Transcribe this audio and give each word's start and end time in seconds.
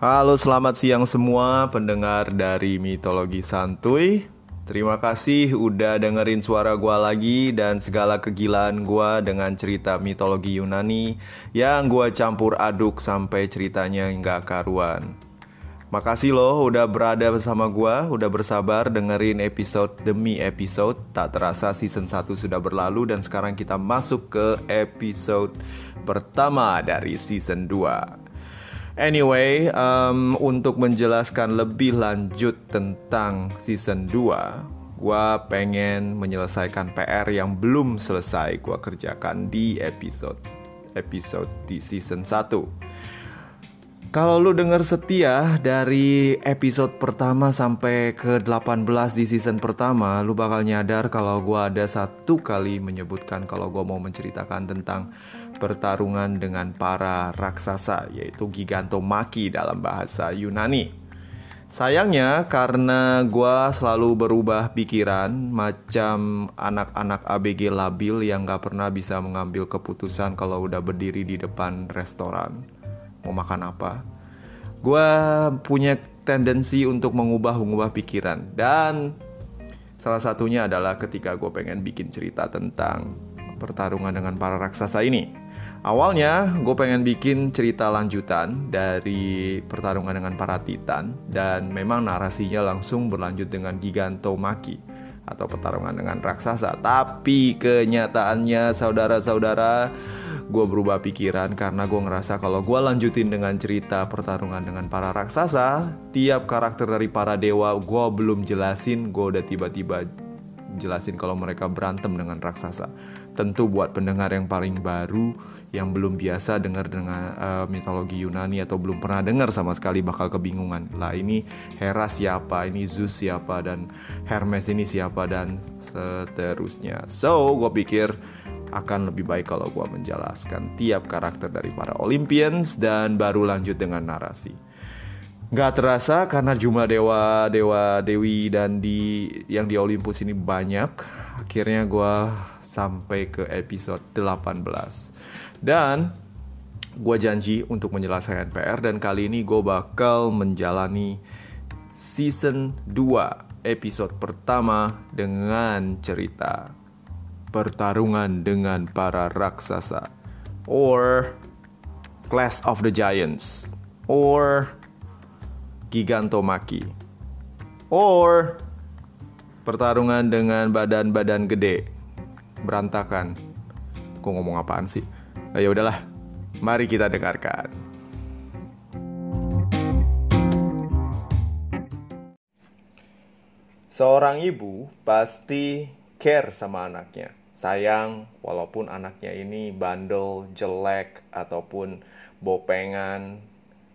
Halo, 0.00 0.32
selamat 0.32 0.80
siang 0.80 1.04
semua 1.04 1.68
pendengar 1.68 2.32
dari 2.32 2.80
Mitologi 2.80 3.44
Santuy. 3.44 4.24
Terima 4.64 4.96
kasih 4.96 5.52
udah 5.52 6.00
dengerin 6.00 6.40
suara 6.40 6.72
gua 6.72 6.96
lagi 6.96 7.52
dan 7.52 7.76
segala 7.76 8.16
kegilaan 8.16 8.80
gua 8.88 9.20
dengan 9.20 9.52
cerita 9.60 10.00
mitologi 10.00 10.56
Yunani 10.56 11.20
yang 11.52 11.92
gua 11.92 12.08
campur 12.08 12.56
aduk 12.56 12.96
sampai 12.96 13.44
ceritanya 13.52 14.08
nggak 14.08 14.48
karuan. 14.48 15.12
Makasih 15.92 16.32
loh 16.32 16.64
udah 16.64 16.88
berada 16.88 17.28
bersama 17.28 17.68
gua, 17.68 18.08
udah 18.08 18.32
bersabar 18.32 18.88
dengerin 18.88 19.44
episode 19.44 20.00
demi 20.00 20.40
episode. 20.40 20.96
Tak 21.12 21.36
terasa 21.36 21.76
season 21.76 22.08
1 22.08 22.24
sudah 22.24 22.56
berlalu 22.56 23.12
dan 23.12 23.20
sekarang 23.20 23.52
kita 23.52 23.76
masuk 23.76 24.32
ke 24.32 24.64
episode 24.64 25.52
pertama 26.08 26.80
dari 26.80 27.20
season 27.20 27.68
2. 27.68 28.19
Anyway, 29.00 29.72
um, 29.72 30.36
untuk 30.36 30.76
menjelaskan 30.76 31.56
lebih 31.56 31.96
lanjut 31.96 32.52
tentang 32.68 33.48
season 33.56 34.04
2, 34.04 35.00
gue 35.00 35.26
pengen 35.48 36.20
menyelesaikan 36.20 36.92
PR 36.92 37.24
yang 37.32 37.56
belum 37.56 37.96
selesai 37.96 38.60
gue 38.60 38.76
kerjakan 38.76 39.48
di 39.48 39.80
episode 39.80 40.36
episode 41.00 41.48
di 41.64 41.80
season 41.80 42.28
1. 42.28 42.52
Kalau 44.10 44.42
lu 44.42 44.50
denger 44.50 44.82
setia 44.82 45.54
dari 45.62 46.34
episode 46.42 46.98
pertama 46.98 47.54
sampai 47.54 48.10
ke 48.10 48.42
18 48.42 48.82
di 49.14 49.22
season 49.22 49.62
pertama, 49.62 50.18
lu 50.26 50.34
bakal 50.34 50.66
nyadar 50.66 51.06
kalau 51.14 51.38
gue 51.38 51.54
ada 51.54 51.86
satu 51.86 52.42
kali 52.42 52.82
menyebutkan 52.82 53.46
kalau 53.46 53.70
gue 53.70 53.86
mau 53.86 54.02
menceritakan 54.02 54.66
tentang 54.66 55.14
pertarungan 55.62 56.42
dengan 56.42 56.74
para 56.74 57.30
raksasa 57.38 58.10
yaitu 58.10 58.50
Gigantomaki 58.50 59.46
dalam 59.46 59.78
bahasa 59.78 60.34
Yunani. 60.34 60.90
Sayangnya 61.70 62.50
karena 62.50 63.22
gue 63.22 63.56
selalu 63.70 64.26
berubah 64.26 64.74
pikiran 64.74 65.30
macam 65.30 66.50
anak-anak 66.58 67.22
ABG 67.30 67.70
labil 67.70 68.26
yang 68.26 68.42
gak 68.42 68.74
pernah 68.74 68.90
bisa 68.90 69.22
mengambil 69.22 69.70
keputusan 69.70 70.34
kalau 70.34 70.66
udah 70.66 70.82
berdiri 70.82 71.22
di 71.22 71.38
depan 71.38 71.86
restoran 71.94 72.79
mau 73.24 73.34
makan 73.34 73.60
apa. 73.70 74.02
Gue 74.80 75.08
punya 75.64 75.96
tendensi 76.24 76.84
untuk 76.88 77.12
mengubah-ubah 77.16 77.92
pikiran 77.92 78.56
dan 78.56 79.12
salah 80.00 80.20
satunya 80.20 80.64
adalah 80.64 80.96
ketika 80.96 81.36
gue 81.36 81.50
pengen 81.52 81.84
bikin 81.84 82.08
cerita 82.08 82.48
tentang 82.48 83.16
pertarungan 83.60 84.16
dengan 84.16 84.34
para 84.40 84.56
raksasa 84.56 85.04
ini. 85.04 85.36
Awalnya 85.80 86.60
gue 86.60 86.76
pengen 86.76 87.00
bikin 87.04 87.56
cerita 87.56 87.88
lanjutan 87.88 88.68
dari 88.68 89.60
pertarungan 89.64 90.12
dengan 90.12 90.36
para 90.36 90.60
titan 90.60 91.16
dan 91.32 91.72
memang 91.72 92.04
narasinya 92.04 92.72
langsung 92.72 93.08
berlanjut 93.08 93.48
dengan 93.48 93.80
Gigantomaki 93.80 94.76
atau 95.24 95.48
pertarungan 95.48 95.96
dengan 95.96 96.20
raksasa. 96.20 96.84
Tapi 96.84 97.56
kenyataannya 97.56 98.76
saudara-saudara 98.76 99.88
gue 100.50 100.64
berubah 100.66 101.02
pikiran 101.02 101.54
karena 101.54 101.86
gue 101.86 102.00
ngerasa 102.00 102.42
kalau 102.42 102.60
gue 102.60 102.78
lanjutin 102.78 103.30
dengan 103.30 103.54
cerita 103.56 104.06
pertarungan 104.06 104.62
dengan 104.62 104.86
para 104.86 105.14
raksasa, 105.14 105.94
tiap 106.10 106.50
karakter 106.50 106.90
dari 106.90 107.06
para 107.06 107.38
dewa 107.38 107.74
gue 107.78 108.04
belum 108.14 108.42
jelasin, 108.46 109.14
gue 109.14 109.24
udah 109.36 109.44
tiba-tiba 109.46 110.06
jelasin 110.78 111.18
kalau 111.18 111.34
mereka 111.34 111.66
berantem 111.66 112.14
dengan 112.14 112.38
raksasa. 112.38 112.86
Tentu 113.34 113.66
buat 113.66 113.96
pendengar 113.96 114.30
yang 114.30 114.46
paling 114.46 114.78
baru 114.78 115.32
yang 115.70 115.94
belum 115.94 116.18
biasa 116.18 116.58
dengar 116.58 116.90
dengan 116.90 117.34
uh, 117.38 117.64
mitologi 117.70 118.18
Yunani 118.18 118.58
atau 118.58 118.74
belum 118.74 118.98
pernah 118.98 119.22
dengar 119.22 119.54
sama 119.54 119.70
sekali 119.74 120.02
bakal 120.02 120.26
kebingungan. 120.28 120.90
Lah 120.98 121.14
ini 121.14 121.46
Hera 121.78 122.10
siapa, 122.10 122.66
ini 122.66 122.84
Zeus 122.90 123.14
siapa 123.14 123.62
dan 123.62 123.86
Hermes 124.26 124.66
ini 124.66 124.82
siapa 124.82 125.30
dan 125.30 125.62
seterusnya. 125.78 127.06
So, 127.06 127.54
gue 127.54 127.70
pikir 127.82 128.12
akan 128.70 129.12
lebih 129.12 129.26
baik 129.26 129.50
kalau 129.50 129.68
gue 129.68 129.86
menjelaskan 129.86 130.78
tiap 130.78 131.10
karakter 131.10 131.50
dari 131.50 131.74
para 131.74 131.94
Olympians 131.98 132.78
dan 132.78 133.18
baru 133.18 133.44
lanjut 133.44 133.76
dengan 133.76 134.06
narasi. 134.06 134.54
Gak 135.50 135.82
terasa 135.82 136.30
karena 136.30 136.54
jumlah 136.54 136.86
dewa, 136.86 137.50
dewa, 137.50 137.98
dewi 138.06 138.46
dan 138.46 138.78
di 138.78 139.26
yang 139.50 139.66
di 139.66 139.74
Olympus 139.74 140.22
ini 140.22 140.30
banyak. 140.30 140.94
Akhirnya 141.42 141.82
gue 141.90 142.14
sampai 142.62 143.34
ke 143.34 143.50
episode 143.50 144.02
18. 144.14 145.58
Dan 145.58 146.14
gue 146.94 147.16
janji 147.18 147.66
untuk 147.66 147.90
menyelesaikan 147.94 148.54
PR 148.54 148.78
dan 148.78 149.02
kali 149.02 149.26
ini 149.26 149.42
gue 149.42 149.58
bakal 149.58 150.30
menjalani 150.30 151.18
season 151.90 152.74
2 152.86 153.66
episode 153.66 154.16
pertama 154.16 155.02
dengan 155.12 155.98
cerita 156.00 156.79
pertarungan 157.50 158.46
dengan 158.46 158.86
para 158.86 159.26
raksasa 159.34 160.06
or 160.70 161.34
Class 162.30 162.62
of 162.62 162.78
the 162.86 162.94
Giants 162.94 163.66
or 164.06 164.70
Gigantomaki 165.90 166.86
or 167.90 168.54
pertarungan 169.66 170.30
dengan 170.30 170.70
badan-badan 170.70 171.50
gede 171.50 171.90
berantakan. 172.62 173.34
Gue 174.22 174.30
ngomong 174.30 174.62
apaan 174.62 174.86
sih? 174.86 175.02
Nah, 175.50 175.58
ya 175.58 175.74
udahlah, 175.74 176.06
mari 176.62 176.86
kita 176.86 177.10
dengarkan. 177.10 177.66
Seorang 183.90 184.38
ibu 184.46 184.86
pasti 185.02 185.90
care 186.16 186.54
sama 186.54 186.86
anaknya. 186.86 187.39
Sayang 187.60 188.24
walaupun 188.40 188.88
anaknya 188.88 189.36
ini 189.36 189.68
bandel, 189.68 190.48
jelek, 190.56 191.20
ataupun 191.28 192.00
bopengan, 192.40 193.36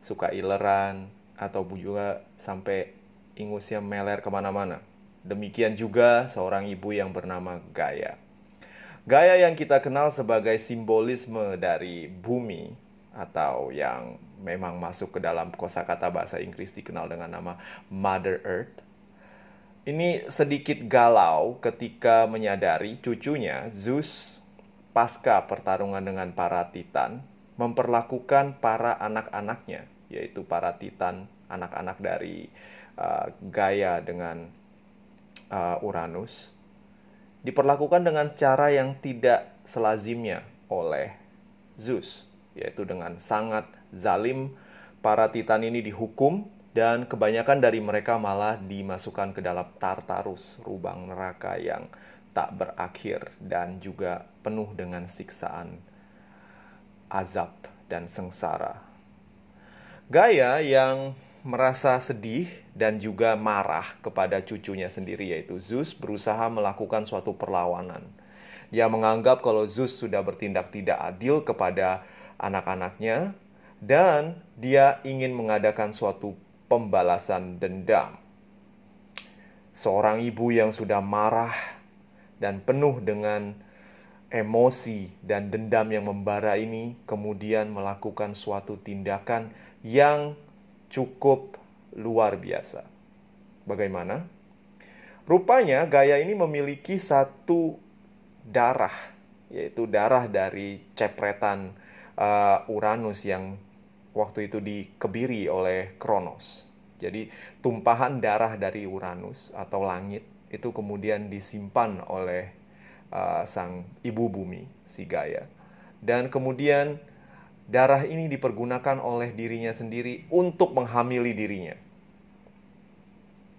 suka 0.05 0.29
ileran, 0.29 1.09
atau 1.33 1.65
juga 1.73 2.21
sampai 2.37 2.93
ingusnya 3.33 3.81
meler 3.81 4.21
ke 4.21 4.29
mana-mana. 4.29 4.85
Demikian 5.25 5.73
juga 5.73 6.29
seorang 6.29 6.69
ibu 6.69 6.93
yang 6.93 7.09
bernama 7.09 7.57
Gaya. 7.73 8.21
Gaya 9.09 9.41
yang 9.41 9.57
kita 9.57 9.81
kenal 9.81 10.13
sebagai 10.13 10.61
simbolisme 10.61 11.57
dari 11.57 12.05
bumi 12.05 12.69
atau 13.17 13.73
yang 13.73 14.21
memang 14.45 14.77
masuk 14.77 15.17
ke 15.17 15.19
dalam 15.25 15.49
kosakata 15.49 16.13
bahasa 16.13 16.37
Inggris 16.37 16.69
dikenal 16.69 17.09
dengan 17.09 17.33
nama 17.33 17.57
Mother 17.89 18.45
Earth. 18.45 18.84
Ini 19.85 20.33
sedikit 20.33 20.81
galau 20.89 21.61
ketika 21.61 22.25
menyadari 22.25 22.97
cucunya 22.97 23.69
Zeus 23.69 24.41
pasca 24.97 25.45
pertarungan 25.45 26.01
dengan 26.01 26.33
para 26.33 26.73
titan 26.73 27.21
memperlakukan 27.61 28.57
para 28.57 28.97
anak-anaknya 28.97 29.85
yaitu 30.09 30.41
para 30.41 30.81
titan 30.81 31.29
anak-anak 31.53 32.01
dari 32.01 32.49
uh, 32.97 33.29
Gaia 33.45 34.01
dengan 34.01 34.49
uh, 35.53 35.77
Uranus 35.85 36.57
diperlakukan 37.45 38.01
dengan 38.01 38.33
cara 38.33 38.73
yang 38.73 38.97
tidak 38.97 39.53
selazimnya 39.61 40.41
oleh 40.65 41.13
Zeus, 41.77 42.25
yaitu 42.57 42.89
dengan 42.89 43.21
sangat 43.21 43.69
zalim. 43.93 44.57
Para 45.05 45.29
titan 45.29 45.61
ini 45.61 45.85
dihukum 45.85 46.49
dan 46.75 47.07
kebanyakan 47.07 47.63
dari 47.63 47.79
mereka 47.79 48.19
malah 48.19 48.59
dimasukkan 48.59 49.31
ke 49.31 49.39
dalam 49.39 49.63
Tartarus, 49.79 50.59
lubang 50.67 51.07
neraka 51.07 51.55
yang 51.55 51.87
tak 52.35 52.51
berakhir 52.59 53.31
dan 53.39 53.79
juga 53.79 54.27
penuh 54.43 54.75
dengan 54.75 55.07
siksaan, 55.07 55.79
azab, 57.07 57.55
dan 57.87 58.11
sengsara. 58.11 58.83
Gaya 60.11 60.59
yang 60.59 61.15
merasa 61.47 61.95
sedih 62.03 62.51
dan 62.75 62.99
juga 62.99 63.39
marah 63.39 63.95
kepada 64.03 64.43
cucunya 64.43 64.91
sendiri 64.91 65.31
yaitu 65.31 65.55
Zeus 65.63 65.95
berusaha 65.95 66.51
melakukan 66.51 67.07
suatu 67.07 67.39
perlawanan. 67.39 68.03
Dia 68.67 68.91
menganggap 68.91 69.39
kalau 69.39 69.63
Zeus 69.63 69.95
sudah 69.95 70.19
bertindak 70.19 70.75
tidak 70.75 70.99
adil 70.99 71.39
kepada 71.39 72.03
anak-anaknya 72.35 73.31
dan 73.79 74.43
dia 74.59 74.99
ingin 75.07 75.31
mengadakan 75.31 75.95
suatu 75.95 76.35
pembalasan 76.65 77.61
dendam. 77.61 78.17
Seorang 79.75 80.23
ibu 80.23 80.49
yang 80.55 80.71
sudah 80.71 81.03
marah 81.03 81.53
dan 82.39 82.63
penuh 82.63 83.03
dengan 83.03 83.55
emosi 84.31 85.15
dan 85.23 85.53
dendam 85.53 85.87
yang 85.91 86.07
membara 86.09 86.57
ini 86.59 86.99
kemudian 87.07 87.71
melakukan 87.71 88.33
suatu 88.33 88.79
tindakan 88.79 89.53
yang 89.85 90.35
cukup 90.89 91.59
luar 91.95 92.39
biasa. 92.39 92.87
Bagaimana? 93.65 94.27
Rupanya 95.25 95.89
gaya 95.89 96.21
ini 96.21 96.37
memiliki 96.37 97.01
satu 97.01 97.81
darah, 98.45 98.93
yaitu 99.49 99.89
darah 99.89 100.29
dari 100.29 100.85
cepretan 100.93 101.73
uh, 102.13 102.61
Uranus 102.69 103.25
yang 103.25 103.57
waktu 104.15 104.47
itu 104.47 104.63
dikebiri 104.63 105.51
oleh 105.51 105.99
Kronos. 105.99 106.71
Jadi 106.97 107.27
tumpahan 107.59 108.23
darah 108.23 108.55
dari 108.55 108.87
Uranus 108.87 109.51
atau 109.51 109.83
langit 109.83 110.23
itu 110.47 110.71
kemudian 110.71 111.27
disimpan 111.27 111.99
oleh 112.07 112.55
uh, 113.11 113.43
sang 113.43 113.83
ibu 114.01 114.31
bumi, 114.31 114.63
si 114.87 115.03
Gaia. 115.03 115.51
Dan 115.99 116.31
kemudian 116.31 116.97
darah 117.67 118.07
ini 118.07 118.31
dipergunakan 118.31 119.03
oleh 119.03 119.35
dirinya 119.35 119.75
sendiri 119.75 120.23
untuk 120.31 120.71
menghamili 120.71 121.35
dirinya. 121.35 121.75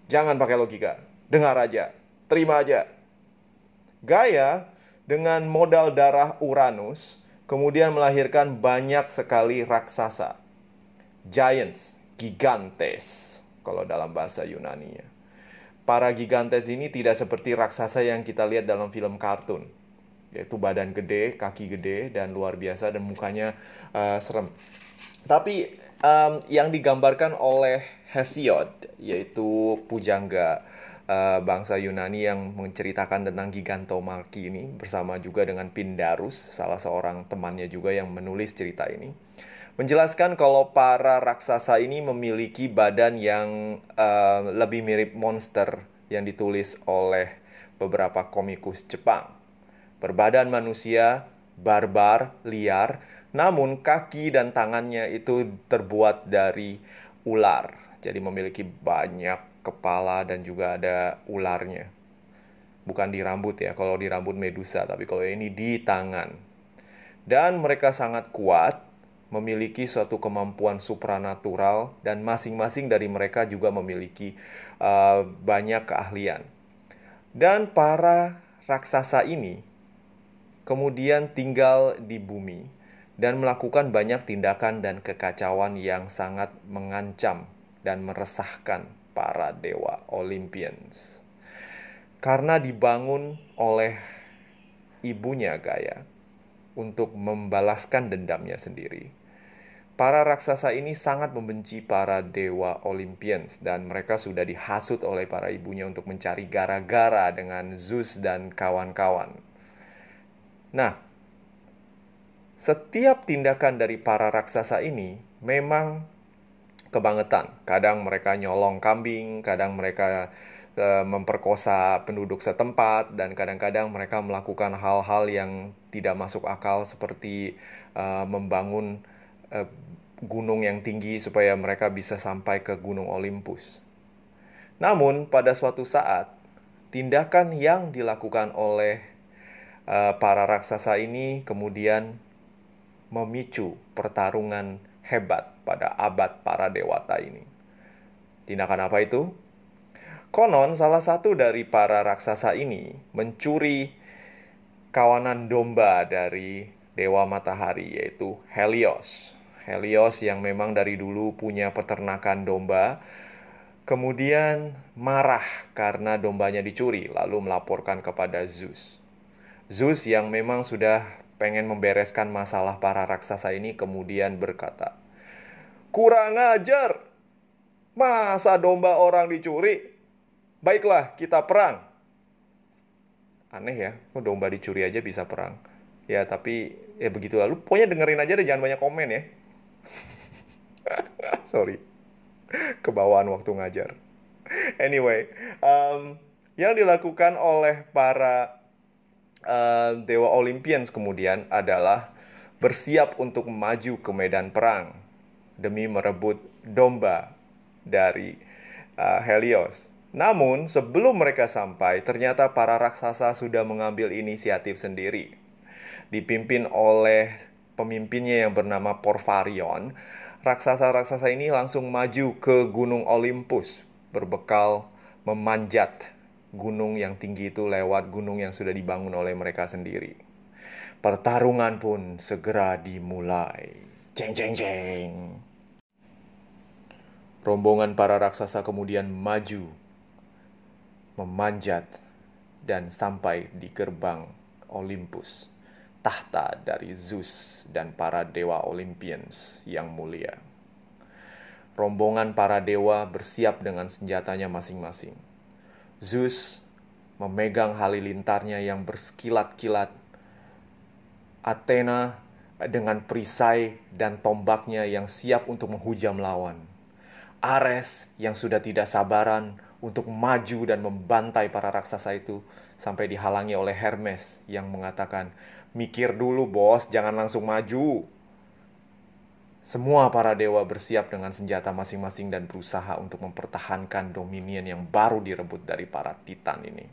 Jangan 0.08 0.40
pakai 0.40 0.56
logika, 0.56 1.02
dengar 1.28 1.58
aja, 1.60 1.92
terima 2.30 2.62
aja. 2.62 2.88
Gaia 4.06 4.70
dengan 5.04 5.44
modal 5.50 5.92
darah 5.92 6.38
Uranus 6.38 7.26
kemudian 7.50 7.90
melahirkan 7.92 8.62
banyak 8.62 9.10
sekali 9.10 9.66
raksasa. 9.66 10.45
Giants, 11.26 11.98
gigantes 12.14 13.38
kalau 13.66 13.82
dalam 13.82 14.14
bahasa 14.14 14.46
Yunani 14.46 14.94
ya. 14.94 15.06
Para 15.86 16.10
gigantes 16.14 16.66
ini 16.70 16.90
tidak 16.90 17.18
seperti 17.18 17.54
raksasa 17.54 18.02
yang 18.02 18.26
kita 18.26 18.46
lihat 18.46 18.66
dalam 18.66 18.90
film 18.90 19.18
kartun, 19.18 19.66
yaitu 20.34 20.58
badan 20.58 20.90
gede, 20.90 21.38
kaki 21.38 21.70
gede, 21.70 22.10
dan 22.10 22.34
luar 22.34 22.58
biasa, 22.58 22.90
dan 22.90 23.06
mukanya 23.06 23.54
uh, 23.94 24.18
serem. 24.18 24.50
Tapi 25.26 25.78
um, 26.02 26.42
yang 26.50 26.74
digambarkan 26.74 27.38
oleh 27.38 27.82
Hesiod, 28.10 28.70
yaitu 28.98 29.78
pujangga 29.86 30.66
uh, 31.06 31.38
bangsa 31.42 31.78
Yunani 31.78 32.26
yang 32.26 32.54
menceritakan 32.54 33.30
tentang 33.30 33.54
Gigantomachie 33.54 34.50
ini, 34.50 34.74
bersama 34.74 35.22
juga 35.22 35.46
dengan 35.46 35.70
Pindarus, 35.70 36.34
salah 36.34 36.82
seorang 36.82 37.30
temannya 37.30 37.70
juga 37.70 37.94
yang 37.94 38.10
menulis 38.10 38.58
cerita 38.58 38.90
ini 38.90 39.14
menjelaskan 39.76 40.40
kalau 40.40 40.72
para 40.72 41.20
raksasa 41.20 41.76
ini 41.84 42.00
memiliki 42.00 42.64
badan 42.68 43.20
yang 43.20 43.78
uh, 43.96 44.40
lebih 44.48 44.80
mirip 44.80 45.12
monster 45.12 45.84
yang 46.08 46.24
ditulis 46.24 46.80
oleh 46.88 47.36
beberapa 47.76 48.32
komikus 48.32 48.88
Jepang. 48.88 49.36
Berbadan 50.00 50.48
manusia, 50.48 51.28
barbar, 51.60 52.32
liar, 52.48 53.04
namun 53.36 53.84
kaki 53.84 54.32
dan 54.32 54.56
tangannya 54.56 55.12
itu 55.12 55.44
terbuat 55.68 56.24
dari 56.28 56.80
ular. 57.28 58.00
Jadi 58.00 58.16
memiliki 58.16 58.64
banyak 58.64 59.60
kepala 59.60 60.24
dan 60.24 60.40
juga 60.40 60.80
ada 60.80 61.20
ularnya. 61.28 61.92
Bukan 62.86 63.12
di 63.12 63.20
rambut 63.20 63.60
ya, 63.60 63.76
kalau 63.76 63.98
di 63.98 64.06
rambut 64.08 64.38
medusa, 64.38 64.86
tapi 64.88 65.04
kalau 65.04 65.26
ini 65.26 65.52
di 65.52 65.82
tangan. 65.82 66.32
Dan 67.26 67.58
mereka 67.58 67.90
sangat 67.90 68.30
kuat 68.30 68.85
memiliki 69.36 69.84
suatu 69.84 70.16
kemampuan 70.16 70.80
supranatural 70.80 71.92
dan 72.00 72.24
masing-masing 72.24 72.88
dari 72.88 73.06
mereka 73.06 73.44
juga 73.44 73.68
memiliki 73.68 74.32
uh, 74.80 75.28
banyak 75.44 75.84
keahlian. 75.84 76.42
Dan 77.36 77.76
para 77.76 78.40
raksasa 78.64 79.28
ini 79.28 79.60
kemudian 80.64 81.30
tinggal 81.36 82.00
di 82.00 82.16
bumi 82.16 82.66
dan 83.20 83.38
melakukan 83.38 83.92
banyak 83.92 84.24
tindakan 84.24 84.80
dan 84.80 85.04
kekacauan 85.04 85.76
yang 85.76 86.08
sangat 86.08 86.52
mengancam 86.64 87.48
dan 87.84 88.02
meresahkan 88.02 88.88
para 89.12 89.52
dewa 89.52 90.04
Olympians. 90.08 91.20
Karena 92.24 92.58
dibangun 92.58 93.38
oleh 93.56 94.00
ibunya 95.04 95.54
Gaia, 95.62 96.02
untuk 96.76 97.16
membalaskan 97.16 98.12
dendamnya 98.12 98.60
sendiri. 98.60 99.08
Para 99.96 100.28
raksasa 100.28 100.76
ini 100.76 100.92
sangat 100.92 101.32
membenci 101.32 101.80
para 101.80 102.20
dewa 102.20 102.84
Olympians 102.84 103.64
dan 103.64 103.88
mereka 103.88 104.20
sudah 104.20 104.44
dihasut 104.44 105.00
oleh 105.08 105.24
para 105.24 105.48
ibunya 105.48 105.88
untuk 105.88 106.04
mencari 106.04 106.44
gara-gara 106.52 107.32
dengan 107.32 107.72
Zeus 107.80 108.20
dan 108.20 108.52
kawan-kawan. 108.52 109.32
Nah, 110.76 111.00
setiap 112.60 113.24
tindakan 113.24 113.80
dari 113.80 113.96
para 113.96 114.28
raksasa 114.28 114.84
ini 114.84 115.16
memang 115.40 116.04
kebangetan. 116.92 117.56
Kadang 117.64 118.04
mereka 118.04 118.36
nyolong 118.36 118.84
kambing, 118.84 119.40
kadang 119.40 119.80
mereka 119.80 120.28
Eh, 120.76 121.04
memperkosa 121.08 122.04
penduduk 122.04 122.44
setempat 122.44 123.16
dan 123.16 123.32
kadang-kadang 123.32 123.88
mereka 123.88 124.20
melakukan 124.20 124.76
hal-hal 124.76 125.24
yang 125.24 125.72
tidak 125.88 126.12
masuk 126.20 126.44
akal 126.44 126.84
seperti 126.84 127.56
uh, 127.96 128.28
membangun 128.28 129.00
uh, 129.52 129.68
gunung 130.24 130.64
yang 130.64 130.80
tinggi 130.80 131.20
supaya 131.20 131.52
mereka 131.54 131.92
bisa 131.92 132.16
sampai 132.16 132.64
ke 132.64 132.74
gunung 132.80 133.12
Olympus. 133.12 133.84
Namun 134.80 135.28
pada 135.28 135.52
suatu 135.52 135.84
saat 135.84 136.32
tindakan 136.92 137.52
yang 137.52 137.92
dilakukan 137.92 138.56
oleh 138.56 139.04
uh, 139.84 140.16
para 140.16 140.48
raksasa 140.48 140.96
ini 140.96 141.44
kemudian 141.44 142.16
memicu 143.12 143.76
pertarungan 143.92 144.80
hebat 145.04 145.54
pada 145.62 145.94
abad 145.94 146.42
para 146.42 146.72
dewata 146.72 147.20
ini. 147.22 147.44
Tindakan 148.48 148.90
apa 148.90 148.98
itu? 149.02 149.30
Konon 150.34 150.74
salah 150.76 151.00
satu 151.00 151.32
dari 151.32 151.64
para 151.64 152.02
raksasa 152.02 152.58
ini 152.58 152.92
mencuri 153.14 153.94
kawanan 154.90 155.48
domba 155.48 156.04
dari 156.08 156.72
dewa 156.96 157.28
matahari 157.28 158.00
yaitu 158.00 158.36
Helios. 158.48 159.35
Helios 159.66 160.22
yang 160.22 160.38
memang 160.46 160.78
dari 160.78 160.94
dulu 160.94 161.34
punya 161.34 161.74
peternakan 161.74 162.46
domba 162.46 163.02
kemudian 163.82 164.78
marah 164.94 165.42
karena 165.74 166.18
dombanya 166.18 166.62
dicuri 166.62 167.10
lalu 167.10 167.50
melaporkan 167.50 167.98
kepada 167.98 168.46
Zeus. 168.46 169.02
Zeus 169.66 170.06
yang 170.06 170.30
memang 170.30 170.62
sudah 170.62 171.02
pengen 171.42 171.66
membereskan 171.66 172.30
masalah 172.30 172.78
para 172.78 173.02
raksasa 173.06 173.54
ini 173.58 173.74
kemudian 173.74 174.38
berkata, 174.38 174.94
"Kurang 175.90 176.38
ajar. 176.38 177.02
Masa 177.96 178.60
domba 178.60 179.00
orang 179.00 179.26
dicuri? 179.32 179.80
Baiklah, 180.60 181.16
kita 181.16 181.48
perang. 181.48 181.80
Aneh 183.48 183.72
ya, 183.72 183.90
kok 184.12 184.20
domba 184.20 184.52
dicuri 184.52 184.84
aja 184.84 185.00
bisa 185.00 185.24
perang. 185.24 185.56
Ya, 186.04 186.28
tapi 186.28 186.76
ya 187.00 187.08
begitu 187.08 187.40
lalu. 187.40 187.56
Pokoknya 187.64 187.88
dengerin 187.88 188.20
aja 188.20 188.36
deh, 188.36 188.44
jangan 188.44 188.68
banyak 188.68 188.80
komen 188.82 189.08
ya. 189.08 189.22
Sorry. 191.52 191.82
Kebawaan 192.82 193.28
waktu 193.30 193.50
ngajar. 193.52 193.90
Anyway, 194.78 195.26
um, 195.58 196.20
yang 196.54 196.78
dilakukan 196.78 197.34
oleh 197.34 197.84
para 197.90 198.62
uh, 199.42 199.98
dewa 200.06 200.30
Olympians 200.32 200.94
kemudian 200.94 201.44
adalah 201.50 202.14
bersiap 202.62 203.20
untuk 203.20 203.50
maju 203.50 204.00
ke 204.00 204.10
medan 204.14 204.54
perang 204.54 204.96
demi 205.60 205.84
merebut 205.90 206.40
domba 206.64 207.36
dari 207.84 208.38
uh, 208.96 209.20
Helios. 209.20 209.92
Namun, 210.16 210.64
sebelum 210.64 211.20
mereka 211.20 211.44
sampai, 211.44 212.00
ternyata 212.00 212.56
para 212.56 212.80
raksasa 212.80 213.36
sudah 213.36 213.68
mengambil 213.68 214.08
inisiatif 214.16 214.80
sendiri. 214.80 215.36
Dipimpin 216.08 216.64
oleh 216.72 217.36
pemimpinnya 217.76 218.48
yang 218.48 218.56
bernama 218.56 219.04
Porfarion, 219.04 219.92
raksasa-raksasa 220.42 221.28
ini 221.30 221.52
langsung 221.52 221.92
maju 221.92 222.40
ke 222.40 222.66
Gunung 222.72 223.04
Olympus, 223.04 223.84
berbekal 224.10 224.88
memanjat 225.28 226.16
gunung 226.56 226.96
yang 226.96 227.20
tinggi 227.20 227.52
itu 227.52 227.68
lewat 227.68 228.08
gunung 228.08 228.40
yang 228.40 228.50
sudah 228.50 228.72
dibangun 228.72 229.12
oleh 229.12 229.36
mereka 229.36 229.68
sendiri. 229.68 230.16
Pertarungan 231.04 231.76
pun 231.76 232.16
segera 232.16 232.80
dimulai. 232.80 233.76
Jeng 234.16 234.32
jeng 234.32 234.56
jeng. 234.56 235.12
Rombongan 237.44 237.94
para 237.94 238.18
raksasa 238.18 238.66
kemudian 238.66 239.06
maju 239.06 239.70
memanjat 241.14 241.86
dan 242.66 242.90
sampai 242.90 243.48
di 243.54 243.70
gerbang 243.70 244.26
Olympus, 244.66 245.46
tahta 246.06 246.54
dari 246.62 246.94
Zeus 246.94 247.66
dan 247.74 247.90
para 247.90 248.22
dewa 248.22 248.62
Olympians 248.62 249.58
yang 249.66 249.90
mulia. 249.90 250.38
Rombongan 251.74 252.30
para 252.30 252.62
dewa 252.62 253.02
bersiap 253.10 253.58
dengan 253.58 253.90
senjatanya 253.90 254.46
masing-masing. 254.46 255.18
Zeus 255.98 256.62
memegang 257.18 257.74
halilintarnya 257.74 258.62
yang 258.62 258.86
bersekilat-kilat. 258.86 259.90
Athena 261.42 262.22
dengan 262.70 263.02
perisai 263.02 263.82
dan 263.90 264.22
tombaknya 264.22 264.86
yang 264.86 265.10
siap 265.10 265.50
untuk 265.50 265.74
menghujam 265.74 266.22
lawan. 266.22 266.62
Ares 267.42 268.06
yang 268.14 268.38
sudah 268.38 268.62
tidak 268.62 268.86
sabaran 268.86 269.58
untuk 269.82 270.08
maju 270.08 270.64
dan 270.64 270.80
membantai 270.80 271.52
para 271.52 271.68
raksasa 271.68 272.16
itu 272.16 272.40
sampai 272.80 273.10
dihalangi 273.10 273.52
oleh 273.52 273.76
Hermes 273.76 274.40
yang 274.48 274.72
mengatakan, 274.72 275.30
"Mikir 275.76 276.16
dulu, 276.16 276.48
Bos, 276.48 276.88
jangan 276.88 277.12
langsung 277.12 277.44
maju." 277.44 278.08
Semua 279.66 280.08
para 280.14 280.32
dewa 280.38 280.62
bersiap 280.62 281.10
dengan 281.10 281.34
senjata 281.34 281.74
masing-masing 281.74 282.30
dan 282.30 282.46
berusaha 282.46 282.96
untuk 283.02 283.20
mempertahankan 283.26 284.14
dominion 284.14 284.62
yang 284.62 284.86
baru 284.86 285.20
direbut 285.20 285.66
dari 285.66 285.84
para 285.84 286.16
titan 286.22 286.62
ini. 286.64 286.86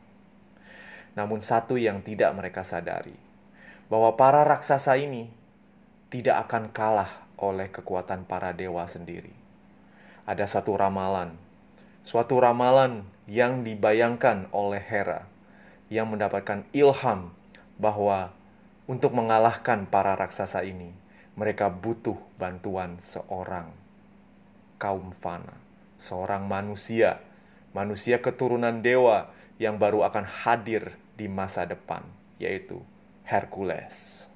Namun 1.14 1.40
satu 1.40 1.78
yang 1.78 2.02
tidak 2.02 2.34
mereka 2.34 2.66
sadari, 2.66 3.14
bahwa 3.94 4.18
para 4.18 4.42
raksasa 4.42 4.98
ini 4.98 5.30
tidak 6.10 6.50
akan 6.50 6.74
kalah 6.74 7.30
oleh 7.38 7.70
kekuatan 7.70 8.26
para 8.26 8.50
dewa 8.58 8.90
sendiri. 8.90 9.34
Ada 10.26 10.50
satu 10.50 10.74
ramalan, 10.74 11.38
suatu 12.02 12.42
ramalan 12.42 13.06
yang 13.30 13.62
dibayangkan 13.62 14.50
oleh 14.50 14.82
Hera 14.82 15.30
yang 15.94 16.10
mendapatkan 16.10 16.66
ilham 16.74 17.30
bahwa 17.78 18.34
untuk 18.84 19.16
mengalahkan 19.16 19.88
para 19.88 20.12
raksasa 20.20 20.68
ini, 20.68 20.92
mereka 21.40 21.72
butuh 21.72 22.20
bantuan 22.36 23.00
seorang 23.00 23.72
kaum 24.76 25.16
fana, 25.24 25.56
seorang 25.96 26.44
manusia, 26.46 27.24
manusia 27.72 28.20
keturunan 28.20 28.84
dewa 28.84 29.32
yang 29.56 29.80
baru 29.80 30.04
akan 30.04 30.28
hadir 30.28 30.92
di 31.16 31.32
masa 31.32 31.64
depan, 31.64 32.04
yaitu 32.36 32.84
Hercules. 33.24 34.28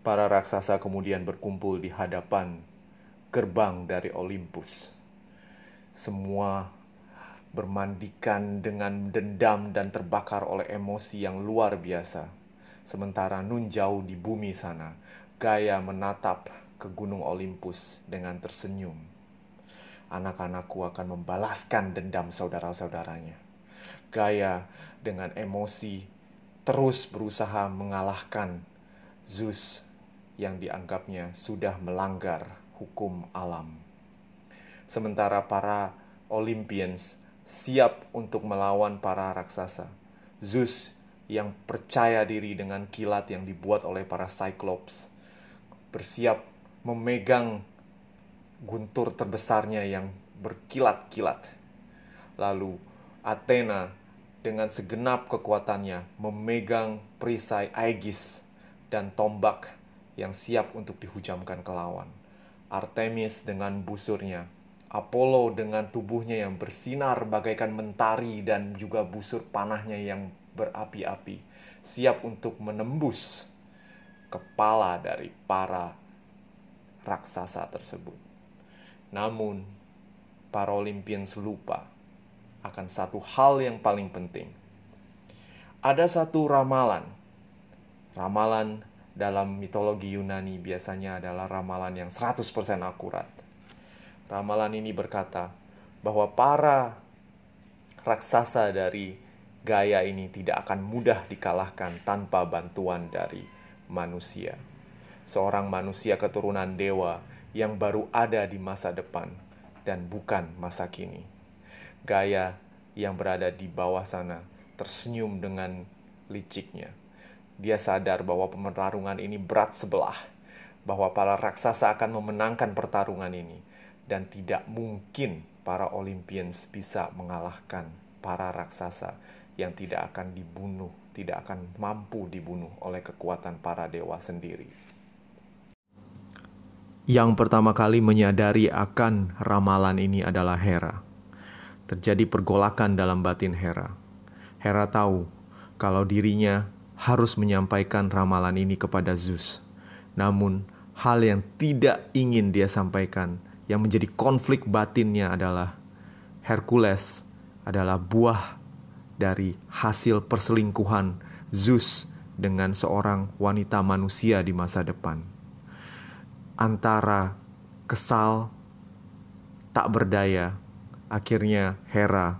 Para 0.00 0.30
raksasa 0.30 0.78
kemudian 0.80 1.26
berkumpul 1.26 1.82
di 1.82 1.90
hadapan 1.90 2.62
gerbang 3.34 3.84
dari 3.84 4.08
Olympus. 4.14 4.94
Semua 5.92 6.70
bermandikan 7.56 8.60
dengan 8.60 9.08
dendam 9.08 9.72
dan 9.72 9.88
terbakar 9.88 10.44
oleh 10.44 10.68
emosi 10.68 11.24
yang 11.24 11.40
luar 11.40 11.80
biasa. 11.80 12.28
Sementara 12.84 13.40
Nun 13.40 13.72
jauh 13.72 14.04
di 14.04 14.12
bumi 14.12 14.52
sana, 14.52 14.92
Gaya 15.40 15.80
menatap 15.80 16.48
ke 16.76 16.92
gunung 16.92 17.24
Olympus 17.24 18.04
dengan 18.04 18.36
tersenyum. 18.36 18.96
Anak-anakku 20.12 20.84
akan 20.84 21.18
membalaskan 21.18 21.96
dendam 21.96 22.28
saudara-saudaranya. 22.28 23.36
Gaya 24.12 24.68
dengan 25.00 25.32
emosi 25.34 26.06
terus 26.62 27.04
berusaha 27.10 27.68
mengalahkan 27.68 28.62
Zeus 29.26 29.82
yang 30.38 30.60
dianggapnya 30.62 31.34
sudah 31.34 31.80
melanggar 31.82 32.46
hukum 32.78 33.26
alam. 33.34 33.76
Sementara 34.86 35.42
para 35.50 35.90
Olympians 36.30 37.18
siap 37.46 38.10
untuk 38.10 38.42
melawan 38.42 38.98
para 38.98 39.30
raksasa. 39.30 39.86
Zeus 40.42 40.98
yang 41.30 41.54
percaya 41.70 42.26
diri 42.26 42.58
dengan 42.58 42.90
kilat 42.90 43.30
yang 43.30 43.46
dibuat 43.46 43.86
oleh 43.86 44.02
para 44.02 44.26
Cyclops 44.26 45.14
bersiap 45.94 46.42
memegang 46.82 47.62
guntur 48.66 49.14
terbesarnya 49.14 49.86
yang 49.86 50.10
berkilat-kilat. 50.42 51.46
Lalu 52.34 52.82
Athena 53.22 53.94
dengan 54.42 54.66
segenap 54.66 55.30
kekuatannya 55.30 56.18
memegang 56.18 56.98
perisai 57.22 57.70
Aegis 57.72 58.42
dan 58.90 59.14
tombak 59.14 59.70
yang 60.18 60.34
siap 60.34 60.74
untuk 60.74 60.98
dihujamkan 60.98 61.62
ke 61.62 61.70
lawan. 61.70 62.10
Artemis 62.66 63.46
dengan 63.46 63.86
busurnya 63.86 64.50
Apollo 64.96 65.52
dengan 65.52 65.92
tubuhnya 65.92 66.40
yang 66.48 66.56
bersinar 66.56 67.28
bagaikan 67.28 67.76
mentari 67.76 68.40
dan 68.40 68.72
juga 68.80 69.04
busur 69.04 69.44
panahnya 69.44 70.00
yang 70.00 70.32
berapi-api, 70.56 71.44
siap 71.84 72.24
untuk 72.24 72.56
menembus 72.64 73.52
kepala 74.32 74.96
dari 74.96 75.28
para 75.44 75.92
raksasa 77.04 77.68
tersebut. 77.68 78.16
Namun, 79.12 79.68
para 80.48 80.72
Olympians 80.72 81.36
lupa 81.36 81.84
akan 82.64 82.88
satu 82.88 83.20
hal 83.20 83.60
yang 83.60 83.76
paling 83.76 84.08
penting. 84.08 84.48
Ada 85.84 86.08
satu 86.08 86.48
ramalan. 86.48 87.04
Ramalan 88.16 88.80
dalam 89.12 89.60
mitologi 89.60 90.16
Yunani 90.16 90.56
biasanya 90.56 91.20
adalah 91.20 91.44
ramalan 91.52 92.00
yang 92.00 92.08
100% 92.08 92.40
akurat 92.80 93.45
Ramalan 94.26 94.74
ini 94.74 94.90
berkata 94.90 95.54
bahwa 96.02 96.26
para 96.34 96.98
raksasa 98.02 98.74
dari 98.74 99.14
gaya 99.62 100.02
ini 100.02 100.26
tidak 100.26 100.66
akan 100.66 100.82
mudah 100.82 101.22
dikalahkan 101.30 102.02
tanpa 102.02 102.42
bantuan 102.42 103.06
dari 103.06 103.46
manusia. 103.86 104.58
Seorang 105.30 105.70
manusia 105.70 106.18
keturunan 106.18 106.74
dewa 106.74 107.22
yang 107.54 107.78
baru 107.78 108.10
ada 108.10 108.42
di 108.50 108.58
masa 108.58 108.90
depan 108.90 109.30
dan 109.86 110.10
bukan 110.10 110.50
masa 110.58 110.90
kini. 110.90 111.22
Gaya 112.02 112.58
yang 112.98 113.14
berada 113.14 113.54
di 113.54 113.70
bawah 113.70 114.02
sana 114.02 114.42
tersenyum 114.74 115.38
dengan 115.38 115.86
liciknya. 116.26 116.90
Dia 117.62 117.78
sadar 117.78 118.26
bahwa 118.26 118.50
pertarungan 118.50 119.22
ini 119.22 119.38
berat 119.38 119.70
sebelah, 119.70 120.18
bahwa 120.82 121.14
para 121.14 121.38
raksasa 121.38 121.94
akan 121.94 122.18
memenangkan 122.18 122.74
pertarungan 122.74 123.30
ini 123.30 123.75
dan 124.06 124.30
tidak 124.30 124.66
mungkin 124.70 125.42
para 125.66 125.90
Olympians 125.90 126.70
bisa 126.70 127.10
mengalahkan 127.18 127.90
para 128.22 128.54
raksasa 128.54 129.18
yang 129.58 129.74
tidak 129.74 130.14
akan 130.14 130.30
dibunuh, 130.34 130.90
tidak 131.10 131.46
akan 131.46 131.66
mampu 131.78 132.30
dibunuh 132.30 132.70
oleh 132.86 133.02
kekuatan 133.02 133.58
para 133.58 133.90
dewa 133.90 134.18
sendiri. 134.22 134.70
Yang 137.06 137.38
pertama 137.38 137.70
kali 137.70 138.02
menyadari 138.02 138.66
akan 138.66 139.38
ramalan 139.38 139.98
ini 140.02 140.26
adalah 140.26 140.58
Hera. 140.58 141.02
Terjadi 141.86 142.26
pergolakan 142.26 142.98
dalam 142.98 143.22
batin 143.22 143.54
Hera. 143.54 143.94
Hera 144.58 144.90
tahu 144.90 145.26
kalau 145.78 146.02
dirinya 146.02 146.66
harus 146.98 147.38
menyampaikan 147.38 148.10
ramalan 148.10 148.58
ini 148.58 148.74
kepada 148.74 149.14
Zeus. 149.14 149.62
Namun, 150.18 150.66
hal 150.98 151.22
yang 151.22 151.46
tidak 151.62 152.10
ingin 152.10 152.50
dia 152.50 152.66
sampaikan 152.66 153.38
yang 153.66 153.82
menjadi 153.82 154.06
konflik 154.14 154.66
batinnya 154.66 155.34
adalah 155.34 155.78
Hercules 156.46 157.26
adalah 157.66 157.98
buah 157.98 158.62
dari 159.18 159.58
hasil 159.66 160.22
perselingkuhan 160.30 161.18
Zeus 161.50 162.06
dengan 162.38 162.76
seorang 162.76 163.34
wanita 163.42 163.82
manusia 163.82 164.44
di 164.46 164.54
masa 164.54 164.86
depan. 164.86 165.24
Antara 166.54 167.34
kesal 167.90 168.54
tak 169.74 169.90
berdaya, 169.90 170.54
akhirnya 171.10 171.80
Hera 171.90 172.38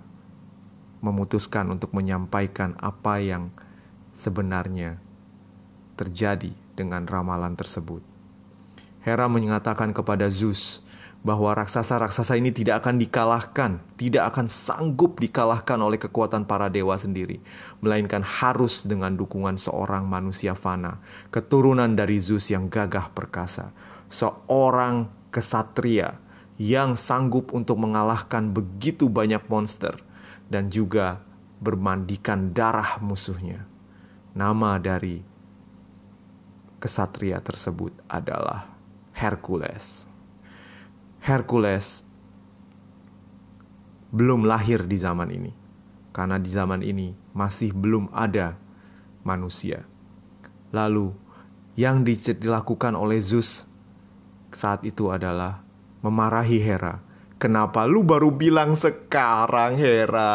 memutuskan 1.02 1.74
untuk 1.74 1.90
menyampaikan 1.92 2.78
apa 2.78 3.18
yang 3.18 3.50
sebenarnya 4.16 5.02
terjadi 5.98 6.54
dengan 6.76 7.04
ramalan 7.08 7.56
tersebut. 7.56 8.00
Hera 9.02 9.26
mengatakan 9.26 9.94
kepada 9.94 10.26
Zeus 10.30 10.85
bahwa 11.26 11.58
raksasa-raksasa 11.58 12.38
ini 12.38 12.54
tidak 12.54 12.86
akan 12.86 13.02
dikalahkan, 13.02 13.82
tidak 13.98 14.30
akan 14.30 14.46
sanggup 14.46 15.18
dikalahkan 15.18 15.74
oleh 15.82 15.98
kekuatan 15.98 16.46
para 16.46 16.70
dewa 16.70 16.94
sendiri, 16.94 17.42
melainkan 17.82 18.22
harus 18.22 18.86
dengan 18.86 19.18
dukungan 19.18 19.58
seorang 19.58 20.06
manusia 20.06 20.54
fana, 20.54 21.02
keturunan 21.34 21.98
dari 21.98 22.22
Zeus 22.22 22.46
yang 22.46 22.70
gagah 22.70 23.10
perkasa, 23.10 23.74
seorang 24.06 25.10
kesatria 25.34 26.14
yang 26.62 26.94
sanggup 26.94 27.50
untuk 27.50 27.74
mengalahkan 27.82 28.54
begitu 28.54 29.10
banyak 29.10 29.42
monster 29.50 29.98
dan 30.46 30.70
juga 30.70 31.26
bermandikan 31.58 32.54
darah 32.54 33.02
musuhnya. 33.02 33.66
Nama 34.30 34.78
dari 34.78 35.26
kesatria 36.78 37.42
tersebut 37.42 37.90
adalah 38.06 38.70
Hercules. 39.10 40.05
Hercules 41.26 42.06
belum 44.14 44.46
lahir 44.46 44.86
di 44.86 44.94
zaman 44.94 45.26
ini, 45.34 45.50
karena 46.14 46.38
di 46.38 46.46
zaman 46.46 46.86
ini 46.86 47.18
masih 47.34 47.74
belum 47.74 48.14
ada 48.14 48.54
manusia. 49.26 49.82
Lalu, 50.70 51.10
yang 51.74 52.06
dilakukan 52.06 52.94
oleh 52.94 53.18
Zeus 53.18 53.66
saat 54.54 54.86
itu 54.86 55.10
adalah 55.10 55.66
memarahi 56.06 56.62
Hera. 56.62 57.02
Kenapa 57.42 57.84
lu 57.90 58.06
baru 58.06 58.30
bilang 58.30 58.78
sekarang 58.78 59.74
Hera? 59.76 60.30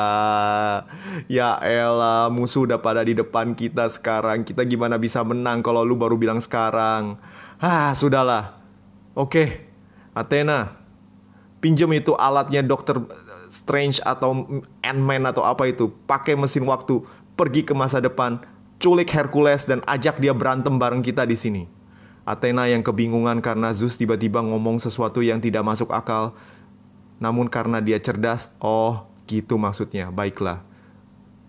Ya 1.32 1.56
elah 1.64 2.28
musuh 2.28 2.68
udah 2.68 2.84
pada 2.84 3.02
di 3.02 3.18
depan 3.18 3.58
kita 3.58 3.90
sekarang 3.90 4.46
Kita 4.46 4.62
gimana 4.70 5.02
bisa 5.02 5.26
menang 5.26 5.66
kalau 5.66 5.82
lu 5.82 5.98
baru 5.98 6.14
bilang 6.14 6.38
sekarang 6.38 7.18
Ah 7.58 7.90
sudahlah 7.98 8.62
Oke 9.18 9.66
Athena 10.14 10.81
pinjam 11.62 11.94
itu 11.94 12.18
alatnya 12.18 12.66
dokter 12.66 12.98
Strange 13.52 14.02
atau 14.02 14.48
Ant-Man 14.82 15.28
atau 15.28 15.44
apa 15.46 15.68
itu, 15.68 15.92
pakai 16.10 16.34
mesin 16.34 16.66
waktu, 16.66 17.04
pergi 17.36 17.62
ke 17.68 17.76
masa 17.76 18.00
depan, 18.00 18.42
culik 18.80 19.12
Hercules 19.12 19.68
dan 19.68 19.84
ajak 19.86 20.18
dia 20.18 20.34
berantem 20.34 20.76
bareng 20.80 21.04
kita 21.04 21.28
di 21.28 21.36
sini. 21.36 21.64
Athena 22.24 22.70
yang 22.70 22.80
kebingungan 22.80 23.44
karena 23.44 23.76
Zeus 23.76 24.00
tiba-tiba 24.00 24.40
ngomong 24.40 24.80
sesuatu 24.80 25.20
yang 25.20 25.44
tidak 25.44 25.68
masuk 25.68 25.92
akal. 25.92 26.32
Namun 27.20 27.52
karena 27.52 27.84
dia 27.84 28.00
cerdas, 28.00 28.50
oh 28.64 29.06
gitu 29.28 29.60
maksudnya, 29.60 30.10
baiklah. 30.10 30.64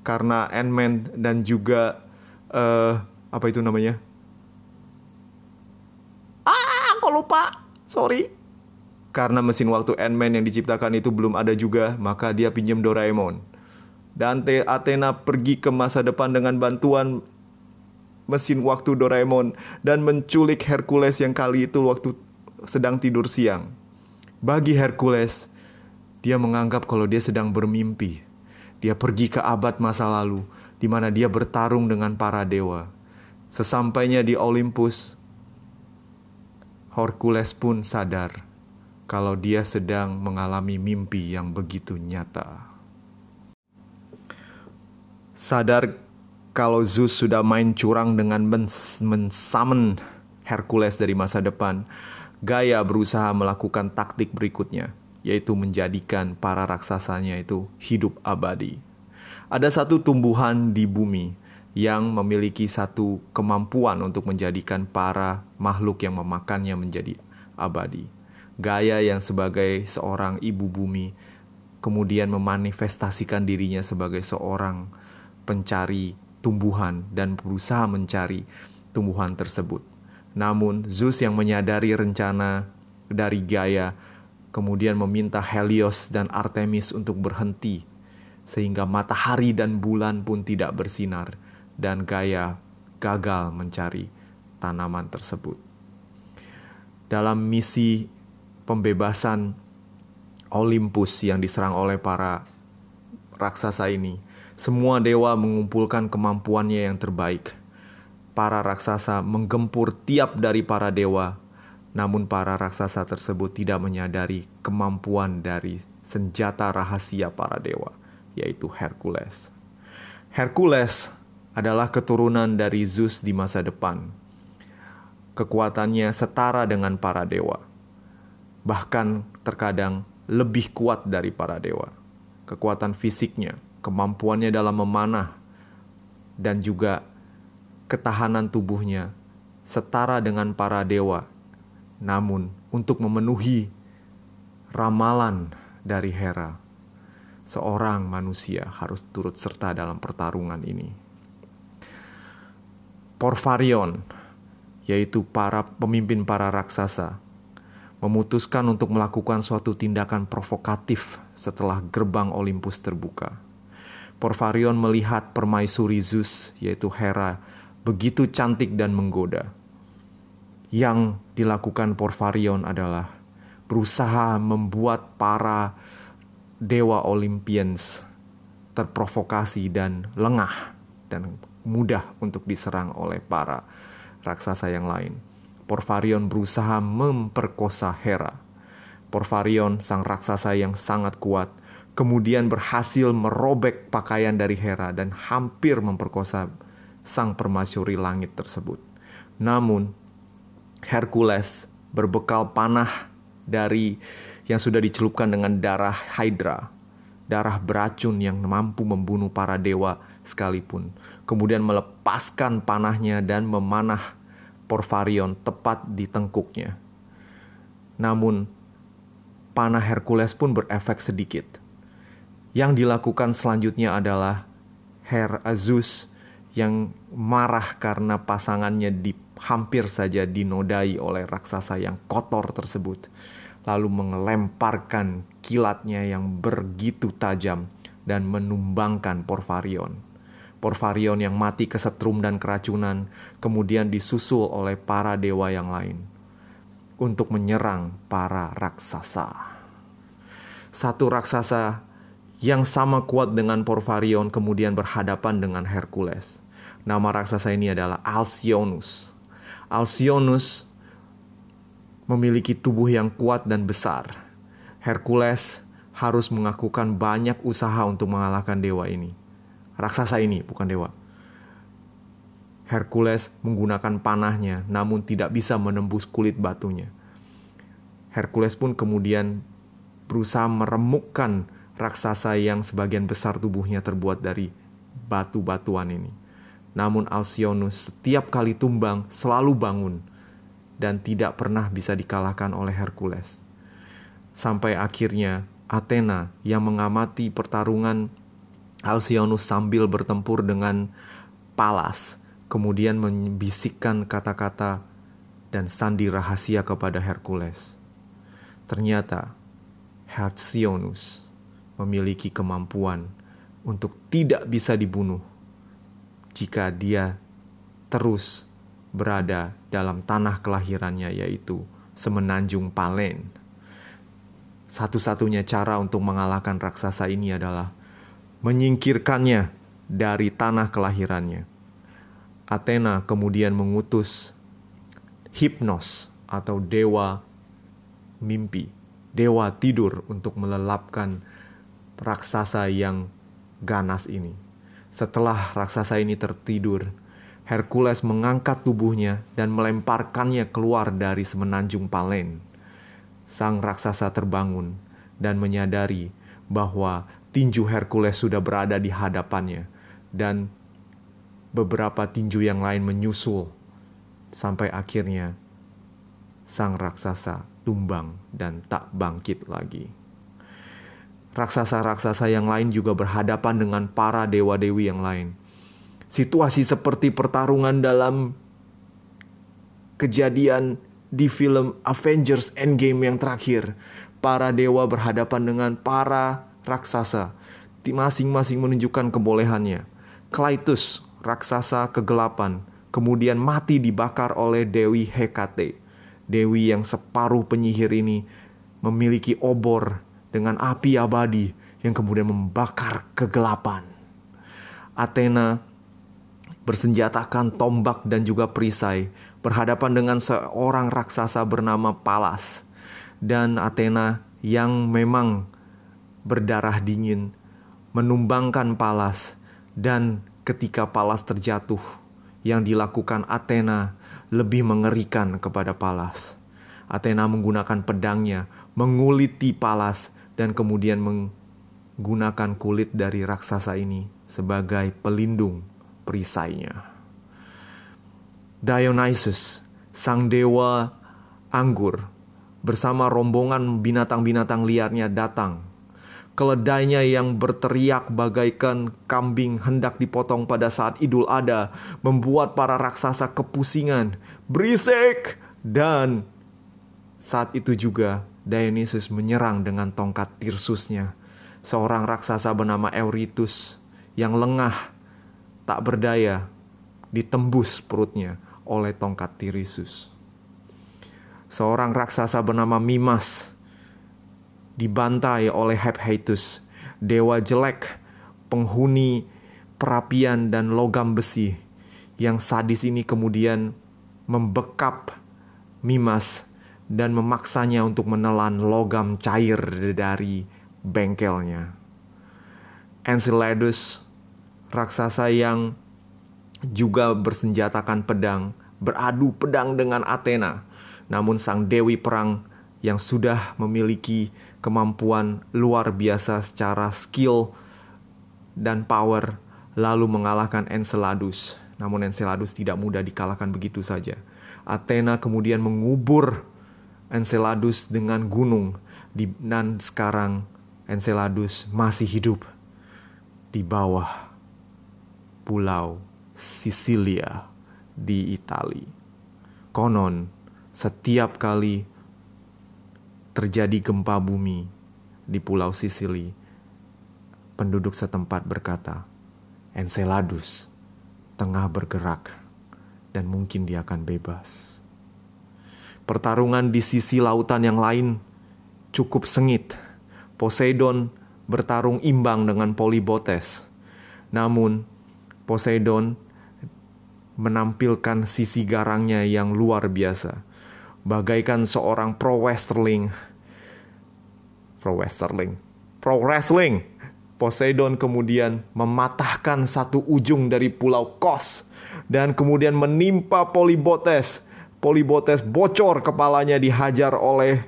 Karena 0.02 0.50
Ant-Man 0.50 1.14
dan 1.14 1.47
juga 1.47 2.02
uh, 2.50 2.99
apa 3.31 3.47
itu 3.47 3.62
namanya? 3.62 3.97
Ah, 6.42 6.99
aku 6.99 7.14
lupa. 7.14 7.62
Sorry. 7.87 8.42
Karena 9.12 9.45
mesin 9.45 9.69
waktu 9.69 9.92
Ant-Man 10.00 10.40
yang 10.40 10.45
diciptakan 10.49 10.97
itu 10.97 11.12
belum 11.12 11.37
ada 11.37 11.52
juga, 11.52 12.00
maka 12.00 12.33
dia 12.33 12.49
pinjam 12.49 12.81
Doraemon. 12.81 13.45
Dante 14.16 14.64
Athena 14.64 15.21
pergi 15.25 15.61
ke 15.61 15.69
masa 15.69 16.00
depan 16.00 16.33
dengan 16.33 16.57
bantuan 16.57 17.21
mesin 18.25 18.64
waktu 18.64 18.97
Doraemon 18.97 19.52
dan 19.85 20.00
menculik 20.00 20.64
Hercules 20.64 21.21
yang 21.21 21.37
kali 21.37 21.69
itu 21.69 21.85
waktu 21.85 22.16
sedang 22.64 22.97
tidur 22.97 23.28
siang. 23.28 23.69
Bagi 24.40 24.73
Hercules, 24.73 25.45
dia 26.25 26.40
menganggap 26.40 26.88
kalau 26.88 27.04
dia 27.04 27.21
sedang 27.21 27.52
bermimpi. 27.52 28.25
Dia 28.81 28.97
pergi 28.97 29.28
ke 29.28 29.45
abad 29.45 29.76
masa 29.76 30.09
lalu, 30.09 30.40
di 30.81 30.88
mana 30.88 31.12
dia 31.12 31.28
bertarung 31.28 31.85
dengan 31.85 32.16
para 32.16 32.49
dewa. 32.49 32.88
Sesampainya 33.52 34.25
di 34.25 34.40
Olympus, 34.40 35.21
Hercules 36.97 37.52
pun 37.52 37.85
sadar 37.85 38.52
kalau 39.12 39.37
dia 39.37 39.61
sedang 39.61 40.16
mengalami 40.16 40.81
mimpi 40.81 41.37
yang 41.37 41.52
begitu 41.52 42.00
nyata. 42.00 42.64
Sadar 45.37 46.00
kalau 46.57 46.81
Zeus 46.81 47.12
sudah 47.12 47.45
main 47.45 47.76
curang 47.76 48.16
dengan 48.16 48.40
mensamen 49.04 50.00
Hercules 50.49 50.97
dari 50.97 51.12
masa 51.12 51.45
depan, 51.45 51.85
Gaia 52.40 52.81
berusaha 52.81 53.28
melakukan 53.37 53.92
taktik 53.92 54.33
berikutnya, 54.33 54.97
yaitu 55.21 55.52
menjadikan 55.52 56.33
para 56.33 56.64
raksasanya 56.64 57.37
itu 57.37 57.69
hidup 57.85 58.16
abadi. 58.25 58.81
Ada 59.52 59.85
satu 59.85 60.00
tumbuhan 60.00 60.73
di 60.73 60.88
bumi 60.88 61.37
yang 61.76 62.09
memiliki 62.16 62.64
satu 62.64 63.21
kemampuan 63.37 64.00
untuk 64.00 64.25
menjadikan 64.25 64.88
para 64.88 65.45
makhluk 65.61 66.00
yang 66.00 66.16
memakannya 66.16 66.81
menjadi 66.81 67.21
abadi 67.61 68.22
Gaya 68.62 69.02
yang 69.02 69.19
sebagai 69.19 69.83
seorang 69.90 70.38
ibu 70.38 70.71
bumi 70.71 71.11
kemudian 71.83 72.31
memanifestasikan 72.31 73.42
dirinya 73.42 73.83
sebagai 73.83 74.23
seorang 74.23 74.87
pencari 75.42 76.14
tumbuhan 76.38 77.02
dan 77.11 77.35
berusaha 77.35 77.90
mencari 77.90 78.47
tumbuhan 78.95 79.35
tersebut. 79.35 79.83
Namun 80.38 80.87
Zeus 80.87 81.19
yang 81.19 81.35
menyadari 81.35 81.90
rencana 81.99 82.71
dari 83.11 83.42
Gaia 83.42 83.99
kemudian 84.54 84.95
meminta 84.95 85.42
Helios 85.42 86.07
dan 86.14 86.31
Artemis 86.31 86.95
untuk 86.95 87.19
berhenti 87.19 87.83
sehingga 88.47 88.87
matahari 88.87 89.50
dan 89.50 89.83
bulan 89.83 90.23
pun 90.23 90.47
tidak 90.47 90.78
bersinar 90.78 91.35
dan 91.75 92.07
Gaia 92.07 92.62
gagal 93.02 93.50
mencari 93.50 94.07
tanaman 94.62 95.11
tersebut. 95.11 95.59
Dalam 97.11 97.50
misi 97.50 98.07
pembebasan 98.64 99.54
Olympus 100.52 101.25
yang 101.25 101.40
diserang 101.40 101.73
oleh 101.73 101.97
para 101.97 102.45
raksasa 103.40 103.88
ini. 103.88 104.21
Semua 104.52 105.00
dewa 105.00 105.33
mengumpulkan 105.33 106.12
kemampuannya 106.12 106.87
yang 106.87 107.00
terbaik. 107.00 107.57
Para 108.37 108.61
raksasa 108.61 109.25
menggempur 109.25 109.97
tiap 110.04 110.37
dari 110.37 110.61
para 110.61 110.92
dewa, 110.92 111.40
namun 111.97 112.28
para 112.28 112.57
raksasa 112.61 113.05
tersebut 113.09 113.53
tidak 113.57 113.81
menyadari 113.81 114.44
kemampuan 114.61 115.40
dari 115.40 115.81
senjata 116.05 116.68
rahasia 116.68 117.33
para 117.33 117.57
dewa, 117.61 117.92
yaitu 118.37 118.68
Hercules. 118.68 119.48
Hercules 120.33 121.12
adalah 121.53 121.92
keturunan 121.92 122.57
dari 122.57 122.85
Zeus 122.88 123.20
di 123.20 123.37
masa 123.37 123.61
depan. 123.61 124.09
Kekuatannya 125.33 126.12
setara 126.12 126.68
dengan 126.68 126.96
para 127.01 127.25
dewa 127.25 127.72
bahkan 128.62 129.27
terkadang 129.42 130.07
lebih 130.31 130.70
kuat 130.70 131.07
dari 131.07 131.35
para 131.35 131.59
dewa. 131.59 131.90
Kekuatan 132.46 132.94
fisiknya, 132.94 133.59
kemampuannya 133.83 134.51
dalam 134.55 134.79
memanah, 134.83 135.35
dan 136.38 136.62
juga 136.62 137.03
ketahanan 137.90 138.48
tubuhnya 138.48 139.12
setara 139.66 140.22
dengan 140.22 140.55
para 140.55 140.83
dewa. 140.87 141.27
Namun, 142.03 142.51
untuk 142.75 142.98
memenuhi 142.98 143.70
ramalan 144.75 145.55
dari 145.87 146.11
Hera, 146.11 146.59
seorang 147.46 148.07
manusia 148.07 148.66
harus 148.66 149.07
turut 149.14 149.38
serta 149.38 149.70
dalam 149.70 150.03
pertarungan 150.03 150.62
ini. 150.66 150.90
Porfarion, 153.22 154.03
yaitu 154.83 155.22
para 155.22 155.62
pemimpin 155.62 156.27
para 156.27 156.51
raksasa, 156.51 157.22
memutuskan 158.03 158.67
untuk 158.67 158.91
melakukan 158.91 159.47
suatu 159.47 159.79
tindakan 159.79 160.27
provokatif 160.27 161.23
setelah 161.38 161.79
gerbang 161.95 162.35
Olympus 162.35 162.83
terbuka. 162.83 163.38
Porfarion 164.19 164.75
melihat 164.75 165.31
permaisuri 165.31 166.03
Zeus, 166.03 166.51
yaitu 166.59 166.91
Hera, 166.91 167.38
begitu 167.87 168.27
cantik 168.27 168.75
dan 168.75 168.91
menggoda. 168.91 169.55
Yang 170.75 171.15
dilakukan 171.38 171.95
Porfarion 171.95 172.67
adalah 172.67 173.15
berusaha 173.71 174.35
membuat 174.43 175.15
para 175.15 175.79
dewa 176.59 177.07
Olympians 177.07 178.03
terprovokasi 178.75 179.71
dan 179.71 180.11
lengah 180.19 180.75
dan 181.07 181.38
mudah 181.62 182.15
untuk 182.19 182.43
diserang 182.49 182.91
oleh 182.99 183.23
para 183.23 183.62
raksasa 184.27 184.71
yang 184.73 184.87
lain. 184.91 185.32
Porfarion 185.66 186.27
berusaha 186.27 186.83
memperkosa 186.83 187.94
Hera. 187.94 188.42
Porfarion, 189.12 189.79
sang 189.85 190.03
raksasa 190.03 190.57
yang 190.57 190.72
sangat 190.72 191.20
kuat, 191.20 191.53
kemudian 191.92 192.48
berhasil 192.48 193.12
merobek 193.12 193.92
pakaian 193.92 194.35
dari 194.35 194.57
Hera 194.57 194.90
dan 194.90 195.12
hampir 195.12 195.79
memperkosa 195.79 196.48
sang 197.05 197.37
permasyuri 197.37 197.94
langit 197.98 198.33
tersebut. 198.35 198.81
Namun, 199.37 199.92
Hercules 200.83 201.70
berbekal 201.92 202.51
panah 202.57 203.12
dari 203.44 204.01
yang 204.48 204.59
sudah 204.59 204.83
dicelupkan 204.83 205.31
dengan 205.31 205.61
darah 205.62 205.94
Hydra, 206.18 206.72
darah 207.31 207.59
beracun 207.62 208.18
yang 208.18 208.40
mampu 208.42 208.83
membunuh 208.83 209.31
para 209.31 209.61
dewa 209.61 210.03
sekalipun. 210.27 210.90
Kemudian 211.29 211.62
melepaskan 211.62 212.62
panahnya 212.64 213.22
dan 213.22 213.46
memanah 213.46 214.18
Porfarion 214.73 215.37
tepat 215.37 215.85
di 215.85 216.09
tengkuknya. 216.09 216.81
Namun, 218.01 218.49
panah 219.53 219.85
Hercules 219.85 220.33
pun 220.33 220.57
berefek 220.57 220.97
sedikit. 220.97 221.45
Yang 222.57 222.81
dilakukan 222.81 223.37
selanjutnya 223.37 223.93
adalah 223.93 224.49
Her 225.05 225.45
Azus 225.45 226.09
yang 226.57 226.97
marah 227.13 227.77
karena 227.77 228.17
pasangannya 228.25 228.89
di, 228.89 229.13
hampir 229.45 229.93
saja 229.93 230.25
dinodai 230.25 230.97
oleh 230.97 231.29
raksasa 231.29 231.77
yang 231.77 232.01
kotor 232.09 232.57
tersebut. 232.57 233.13
Lalu 233.69 233.93
mengelemparkan 233.93 235.29
kilatnya 235.45 236.01
yang 236.09 236.41
begitu 236.41 237.13
tajam 237.13 237.69
dan 238.09 238.25
menumbangkan 238.25 239.21
Porfarion. 239.29 240.12
Porfarion 240.62 241.18
yang 241.18 241.35
mati 241.35 241.66
kesetrum 241.66 242.22
dan 242.22 242.38
keracunan, 242.38 243.11
kemudian 243.42 243.90
disusul 243.90 244.46
oleh 244.46 244.79
para 244.79 245.18
dewa 245.18 245.51
yang 245.51 245.75
lain 245.75 245.98
untuk 247.03 247.35
menyerang 247.35 247.90
para 248.07 248.55
raksasa. 248.55 249.59
Satu 250.70 251.11
raksasa 251.11 251.83
yang 252.38 252.62
sama 252.62 253.03
kuat 253.11 253.35
dengan 253.35 253.66
Porfarion 253.66 254.31
kemudian 254.31 254.79
berhadapan 254.79 255.42
dengan 255.42 255.66
Hercules. 255.66 256.38
Nama 256.87 257.11
raksasa 257.11 257.51
ini 257.51 257.75
adalah 257.75 257.98
Alcyonus. 258.07 259.11
Alcyonus 259.66 260.70
memiliki 262.07 262.55
tubuh 262.55 262.87
yang 262.87 263.11
kuat 263.11 263.51
dan 263.51 263.66
besar. 263.66 264.14
Hercules 264.79 265.66
harus 265.90 266.31
melakukan 266.31 266.94
banyak 266.94 267.42
usaha 267.42 267.83
untuk 267.83 268.14
mengalahkan 268.14 268.62
dewa 268.62 268.87
ini 268.87 269.22
raksasa 269.77 270.21
ini, 270.21 270.45
bukan 270.45 270.67
dewa. 270.69 270.91
Hercules 272.69 273.29
menggunakan 273.45 274.01
panahnya, 274.01 274.65
namun 274.65 275.05
tidak 275.05 275.35
bisa 275.37 275.61
menembus 275.61 276.09
kulit 276.09 276.41
batunya. 276.41 276.89
Hercules 278.13 278.57
pun 278.57 278.73
kemudian 278.73 279.45
berusaha 280.09 280.49
meremukkan 280.49 281.49
raksasa 281.77 282.37
yang 282.37 282.61
sebagian 282.61 283.09
besar 283.09 283.41
tubuhnya 283.41 283.81
terbuat 283.81 284.21
dari 284.21 284.53
batu-batuan 285.09 285.89
ini. 285.93 286.13
Namun 286.73 287.05
Alcyonus 287.09 287.93
setiap 287.93 288.33
kali 288.33 288.57
tumbang 288.57 289.05
selalu 289.13 289.53
bangun 289.53 289.95
dan 290.81 291.01
tidak 291.01 291.37
pernah 291.37 291.69
bisa 291.69 291.93
dikalahkan 291.93 292.57
oleh 292.57 292.73
Hercules. 292.73 293.45
Sampai 294.33 294.77
akhirnya 294.77 295.45
Athena 295.69 296.33
yang 296.45 296.65
mengamati 296.65 297.29
pertarungan 297.29 298.09
Alcyonus 298.83 299.47
sambil 299.47 299.87
bertempur 299.87 300.42
dengan 300.42 300.90
Palas, 301.55 302.18
kemudian 302.51 302.99
membisikkan 302.99 304.03
kata-kata 304.03 304.83
dan 305.55 305.71
sandi 305.71 306.11
rahasia 306.11 306.66
kepada 306.66 306.99
Hercules. 306.99 307.79
Ternyata 308.66 309.38
Hercules 310.11 311.29
memiliki 311.79 312.29
kemampuan 312.29 313.07
untuk 313.62 313.95
tidak 314.11 314.51
bisa 314.51 314.75
dibunuh 314.75 315.23
jika 316.35 316.73
dia 316.73 317.21
terus 317.87 318.51
berada 318.90 319.55
dalam 319.71 320.03
tanah 320.03 320.40
kelahirannya 320.40 321.12
yaitu 321.12 321.62
semenanjung 321.95 322.73
Palen. 322.73 323.29
Satu-satunya 324.66 325.45
cara 325.45 325.77
untuk 325.77 326.01
mengalahkan 326.01 326.57
raksasa 326.57 327.12
ini 327.12 327.37
adalah 327.37 327.77
menyingkirkannya 328.42 329.55
dari 329.87 330.28
tanah 330.35 330.74
kelahirannya. 330.74 331.46
Athena 332.50 333.07
kemudian 333.07 333.55
mengutus 333.55 334.35
Hipnos 335.33 336.12
atau 336.28 336.61
dewa 336.61 337.24
mimpi, 338.20 338.68
dewa 339.16 339.48
tidur 339.57 340.05
untuk 340.11 340.37
melelapkan 340.37 341.24
raksasa 341.96 342.68
yang 342.68 343.09
ganas 343.64 344.05
ini. 344.11 344.37
Setelah 344.92 345.57
raksasa 345.57 346.02
ini 346.02 346.18
tertidur, 346.20 346.92
Hercules 347.48 348.05
mengangkat 348.05 348.61
tubuhnya 348.61 349.24
dan 349.38 349.48
melemparkannya 349.55 350.52
keluar 350.52 350.92
dari 350.92 351.24
semenanjung 351.24 351.88
Palen. 351.88 352.44
Sang 353.24 353.64
raksasa 353.64 354.12
terbangun 354.12 354.76
dan 355.16 355.40
menyadari 355.40 356.12
bahwa 356.52 357.09
tinju 357.33 357.64
Hercules 357.64 358.21
sudah 358.21 358.38
berada 358.38 358.77
di 358.77 358.92
hadapannya 358.92 359.66
dan 360.12 360.53
beberapa 361.53 362.05
tinju 362.09 362.45
yang 362.45 362.61
lain 362.61 362.85
menyusul 362.85 363.49
sampai 364.33 364.73
akhirnya 364.73 365.37
sang 366.45 366.77
raksasa 366.77 367.45
tumbang 367.64 368.21
dan 368.33 368.61
tak 368.68 368.92
bangkit 368.92 369.49
lagi. 369.49 369.88
Raksasa-raksasa 371.33 372.29
yang 372.29 372.45
lain 372.45 372.68
juga 372.68 372.92
berhadapan 372.92 373.57
dengan 373.57 373.83
para 373.88 374.29
dewa-dewi 374.29 374.92
yang 374.92 375.01
lain. 375.01 375.33
Situasi 376.12 376.61
seperti 376.61 377.09
pertarungan 377.09 377.81
dalam 377.81 378.37
kejadian 379.97 380.77
di 381.09 381.33
film 381.33 381.81
Avengers 381.88 382.53
Endgame 382.53 383.09
yang 383.09 383.16
terakhir. 383.16 383.73
Para 384.21 384.53
dewa 384.53 384.85
berhadapan 384.85 385.42
dengan 385.49 385.73
para 385.81 386.52
raksasa. 386.64 387.35
Masing-masing 387.83 388.62
menunjukkan 388.62 389.11
kebolehannya. 389.11 389.85
Klaitus, 390.31 391.03
raksasa 391.22 391.90
kegelapan, 391.90 392.62
kemudian 392.94 393.38
mati 393.38 393.79
dibakar 393.83 394.35
oleh 394.35 394.66
Dewi 394.66 395.07
Hekate. 395.07 395.79
Dewi 396.31 396.70
yang 396.70 396.87
separuh 396.87 397.42
penyihir 397.44 397.90
ini 397.90 398.25
memiliki 398.83 399.38
obor 399.42 400.03
dengan 400.35 400.59
api 400.59 400.98
abadi 400.98 401.55
yang 401.83 401.94
kemudian 401.94 402.31
membakar 402.31 403.07
kegelapan. 403.18 403.87
Athena 404.94 405.62
bersenjatakan 406.62 407.59
tombak 407.59 408.07
dan 408.07 408.22
juga 408.22 408.46
perisai 408.51 409.11
berhadapan 409.42 409.90
dengan 409.98 410.18
seorang 410.22 410.88
raksasa 410.88 411.42
bernama 411.42 411.98
Palas. 412.01 412.62
Dan 413.22 413.59
Athena 413.59 414.27
yang 414.42 414.90
memang 414.90 415.46
berdarah 416.23 416.79
dingin 416.83 417.35
menumbangkan 417.93 418.75
Palas 418.79 419.37
dan 419.77 420.25
ketika 420.43 420.89
Palas 420.89 421.23
terjatuh 421.23 421.81
yang 422.43 422.67
dilakukan 422.67 423.29
Athena 423.31 423.95
lebih 424.33 424.67
mengerikan 424.67 425.39
kepada 425.39 425.77
Palas. 425.77 426.35
Athena 426.89 427.29
menggunakan 427.29 427.85
pedangnya 427.85 428.49
menguliti 428.75 429.53
Palas 429.53 430.11
dan 430.35 430.57
kemudian 430.57 430.99
menggunakan 431.01 432.51
kulit 432.57 432.91
dari 432.97 433.23
raksasa 433.23 433.77
ini 433.77 434.09
sebagai 434.25 434.91
pelindung 435.05 435.63
perisainya. 436.09 436.89
Dionysus, 438.63 439.63
sang 439.93 440.31
dewa 440.31 440.95
anggur, 441.51 442.09
bersama 442.63 443.11
rombongan 443.11 443.83
binatang-binatang 443.83 444.63
liarnya 444.65 445.11
datang 445.11 445.72
Keledainya 446.33 447.05
yang 447.05 447.37
berteriak 447.37 448.09
bagaikan 448.09 448.97
kambing 449.05 449.61
hendak 449.61 450.01
dipotong 450.01 450.49
pada 450.49 450.73
saat 450.73 450.97
Idul 450.97 451.29
Adha 451.29 451.68
membuat 452.01 452.57
para 452.57 452.81
raksasa 452.81 453.37
kepusingan, 453.37 454.16
berisik, 454.49 455.37
dan 455.61 456.25
saat 457.21 457.53
itu 457.53 457.77
juga 457.77 458.25
Dionysus 458.49 459.12
menyerang 459.12 459.61
dengan 459.61 459.92
tongkat 459.92 460.40
Tirsusnya. 460.40 461.12
Seorang 461.61 462.09
raksasa 462.09 462.49
bernama 462.57 462.88
Eurytus 462.90 463.77
yang 464.16 464.33
lengah, 464.33 464.90
tak 465.68 465.85
berdaya, 465.85 466.49
ditembus 467.12 467.85
perutnya 467.85 468.40
oleh 468.64 468.97
tongkat 468.97 469.37
Tirsus. 469.37 470.09
Seorang 471.53 471.92
raksasa 471.92 472.40
bernama 472.40 472.81
Mimas 472.81 473.52
dibantai 474.77 475.53
oleh 475.53 475.77
Hephaestus, 475.77 476.65
dewa 477.03 477.43
jelek, 477.43 477.99
penghuni 478.49 479.27
perapian 479.77 480.55
dan 480.55 480.79
logam 480.79 481.19
besi, 481.19 481.59
yang 482.21 482.39
sadis 482.39 482.87
ini 482.87 483.03
kemudian 483.03 483.75
membekap 484.31 485.19
Mimas 485.83 486.47
dan 486.87 487.11
memaksanya 487.11 487.83
untuk 487.83 488.07
menelan 488.07 488.63
logam 488.63 489.19
cair 489.19 489.59
dari 489.97 490.47
bengkelnya. 490.87 491.75
Enceladus, 493.03 494.07
raksasa 494.71 495.27
yang 495.35 495.75
juga 496.63 497.11
bersenjatakan 497.19 498.07
pedang, 498.07 498.55
beradu 498.79 499.35
pedang 499.35 499.75
dengan 499.75 500.07
Athena. 500.07 500.63
Namun 501.11 501.43
sang 501.43 501.67
dewi 501.67 501.99
perang 501.99 502.47
yang 502.83 503.03
sudah 503.03 503.59
memiliki 503.59 504.31
kemampuan 504.62 505.42
luar 505.51 505.90
biasa 505.90 506.40
secara 506.40 506.88
skill 506.94 507.51
dan 508.55 508.87
power 508.87 509.37
lalu 509.75 510.07
mengalahkan 510.07 510.64
Enceladus. 510.70 511.59
Namun 511.77 512.07
Enceladus 512.07 512.55
tidak 512.55 512.79
mudah 512.79 513.03
dikalahkan 513.03 513.51
begitu 513.51 513.83
saja. 513.83 514.14
Athena 514.62 515.18
kemudian 515.18 515.59
mengubur 515.59 516.46
Enceladus 517.11 517.90
dengan 517.90 518.31
gunung 518.31 518.79
dan 519.42 519.83
sekarang 519.83 520.46
Enceladus 520.87 521.68
masih 521.75 522.07
hidup 522.07 522.46
di 523.53 523.61
bawah 523.61 524.31
pulau 525.44 526.01
Sisilia 526.33 527.44
di 527.92 528.33
Italia. 528.33 528.88
Konon 529.75 530.29
setiap 530.72 531.37
kali 531.37 531.85
terjadi 533.33 533.81
gempa 533.81 534.21
bumi 534.21 534.68
di 535.25 535.40
Pulau 535.40 535.73
Sisili, 535.73 536.37
penduduk 537.57 537.97
setempat 537.97 538.45
berkata, 538.45 539.09
Enceladus 539.73 540.68
tengah 541.40 541.64
bergerak 541.73 542.29
dan 543.16 543.25
mungkin 543.25 543.64
dia 543.64 543.81
akan 543.81 544.05
bebas. 544.05 544.77
Pertarungan 546.05 546.68
di 546.68 546.85
sisi 546.85 547.25
lautan 547.25 547.64
yang 547.64 547.81
lain 547.81 548.21
cukup 548.92 549.25
sengit. 549.25 549.73
Poseidon 550.37 551.09
bertarung 551.49 552.05
imbang 552.05 552.45
dengan 552.45 552.77
Polybotes. 552.77 553.64
Namun, 554.29 554.85
Poseidon 555.49 556.21
menampilkan 557.40 558.29
sisi 558.29 558.68
garangnya 558.68 559.25
yang 559.25 559.57
luar 559.57 559.88
biasa 559.88 560.52
bagaikan 561.03 561.67
seorang 561.67 562.15
pro 562.17 562.38
wrestling. 562.38 563.11
Pro 564.83 564.99
wrestling. 564.99 565.59
Pro 566.03 566.19
wrestling. 566.23 566.83
Poseidon 567.38 567.99
kemudian 567.99 568.62
mematahkan 568.71 569.67
satu 569.67 570.07
ujung 570.07 570.47
dari 570.47 570.71
pulau 570.71 571.19
Kos 571.19 571.67
dan 572.07 572.38
kemudian 572.38 572.75
menimpa 572.75 573.51
Polybotes. 573.51 574.47
Polybotes 574.79 575.43
bocor 575.43 576.03
kepalanya 576.03 576.59
dihajar 576.59 577.15
oleh 577.19 577.67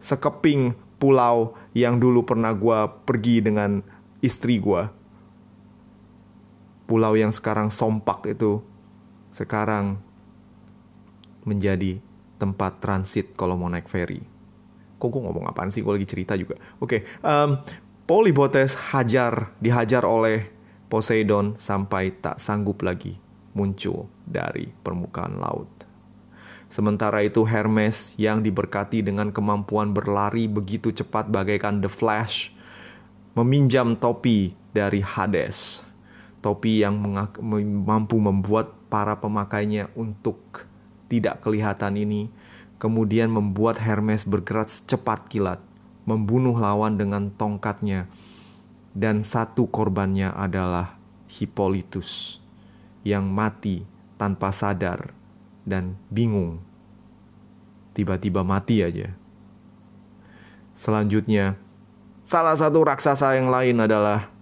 sekeping 0.00 0.76
pulau 1.00 1.56
yang 1.72 1.96
dulu 1.96 2.24
pernah 2.28 2.52
gue 2.52 2.80
pergi 3.08 3.40
dengan 3.40 3.80
istri 4.20 4.60
gue. 4.60 4.84
Pulau 6.84 7.16
yang 7.16 7.32
sekarang 7.32 7.72
sompak 7.72 8.28
itu 8.28 8.60
sekarang 9.32 9.96
menjadi 11.48 12.02
tempat 12.40 12.80
transit 12.80 13.36
kalau 13.36 13.60
mau 13.60 13.68
naik 13.68 13.92
ferry. 13.92 14.24
Kok 14.96 15.08
gue 15.12 15.22
ngomong 15.28 15.44
apaan 15.48 15.68
sih? 15.68 15.84
Gue 15.84 16.00
lagi 16.00 16.08
cerita 16.08 16.32
juga. 16.40 16.56
Oke, 16.80 17.00
okay, 17.00 17.00
um, 17.20 17.60
Polybotes 18.08 18.74
hajar, 18.90 19.54
dihajar 19.62 20.02
oleh 20.02 20.50
Poseidon 20.90 21.54
sampai 21.54 22.10
tak 22.18 22.42
sanggup 22.42 22.82
lagi 22.82 23.14
muncul 23.54 24.10
dari 24.26 24.66
permukaan 24.82 25.38
laut. 25.38 25.70
Sementara 26.70 27.22
itu 27.26 27.42
Hermes 27.42 28.14
yang 28.14 28.42
diberkati 28.42 29.02
dengan 29.02 29.34
kemampuan 29.34 29.90
berlari 29.90 30.46
begitu 30.46 30.94
cepat 30.94 31.26
bagaikan 31.30 31.82
The 31.82 31.90
Flash 31.90 32.54
meminjam 33.34 33.98
topi 33.98 34.54
dari 34.70 35.02
Hades. 35.02 35.82
Topi 36.42 36.82
yang 36.86 36.98
mampu 37.84 38.16
membuat 38.16 38.72
para 38.86 39.18
pemakainya 39.18 39.90
untuk 39.98 40.66
tidak 41.10 41.42
kelihatan 41.42 41.98
ini 41.98 42.30
kemudian 42.80 43.28
membuat 43.28 43.76
Hermes 43.76 44.24
bergerak 44.24 44.72
secepat 44.72 45.28
kilat 45.28 45.60
membunuh 46.08 46.56
lawan 46.56 46.96
dengan 46.96 47.28
tongkatnya, 47.28 48.08
dan 48.96 49.20
satu 49.20 49.68
korbannya 49.68 50.32
adalah 50.32 50.96
Hippolytus 51.30 52.42
yang 53.06 53.30
mati 53.30 53.86
tanpa 54.18 54.50
sadar 54.50 55.14
dan 55.62 55.94
bingung. 56.10 56.58
Tiba-tiba 57.94 58.42
mati 58.42 58.82
aja. 58.82 59.14
Selanjutnya, 60.74 61.60
salah 62.26 62.56
satu 62.58 62.82
raksasa 62.82 63.36
yang 63.36 63.52
lain 63.52 63.78
adalah 63.78 64.32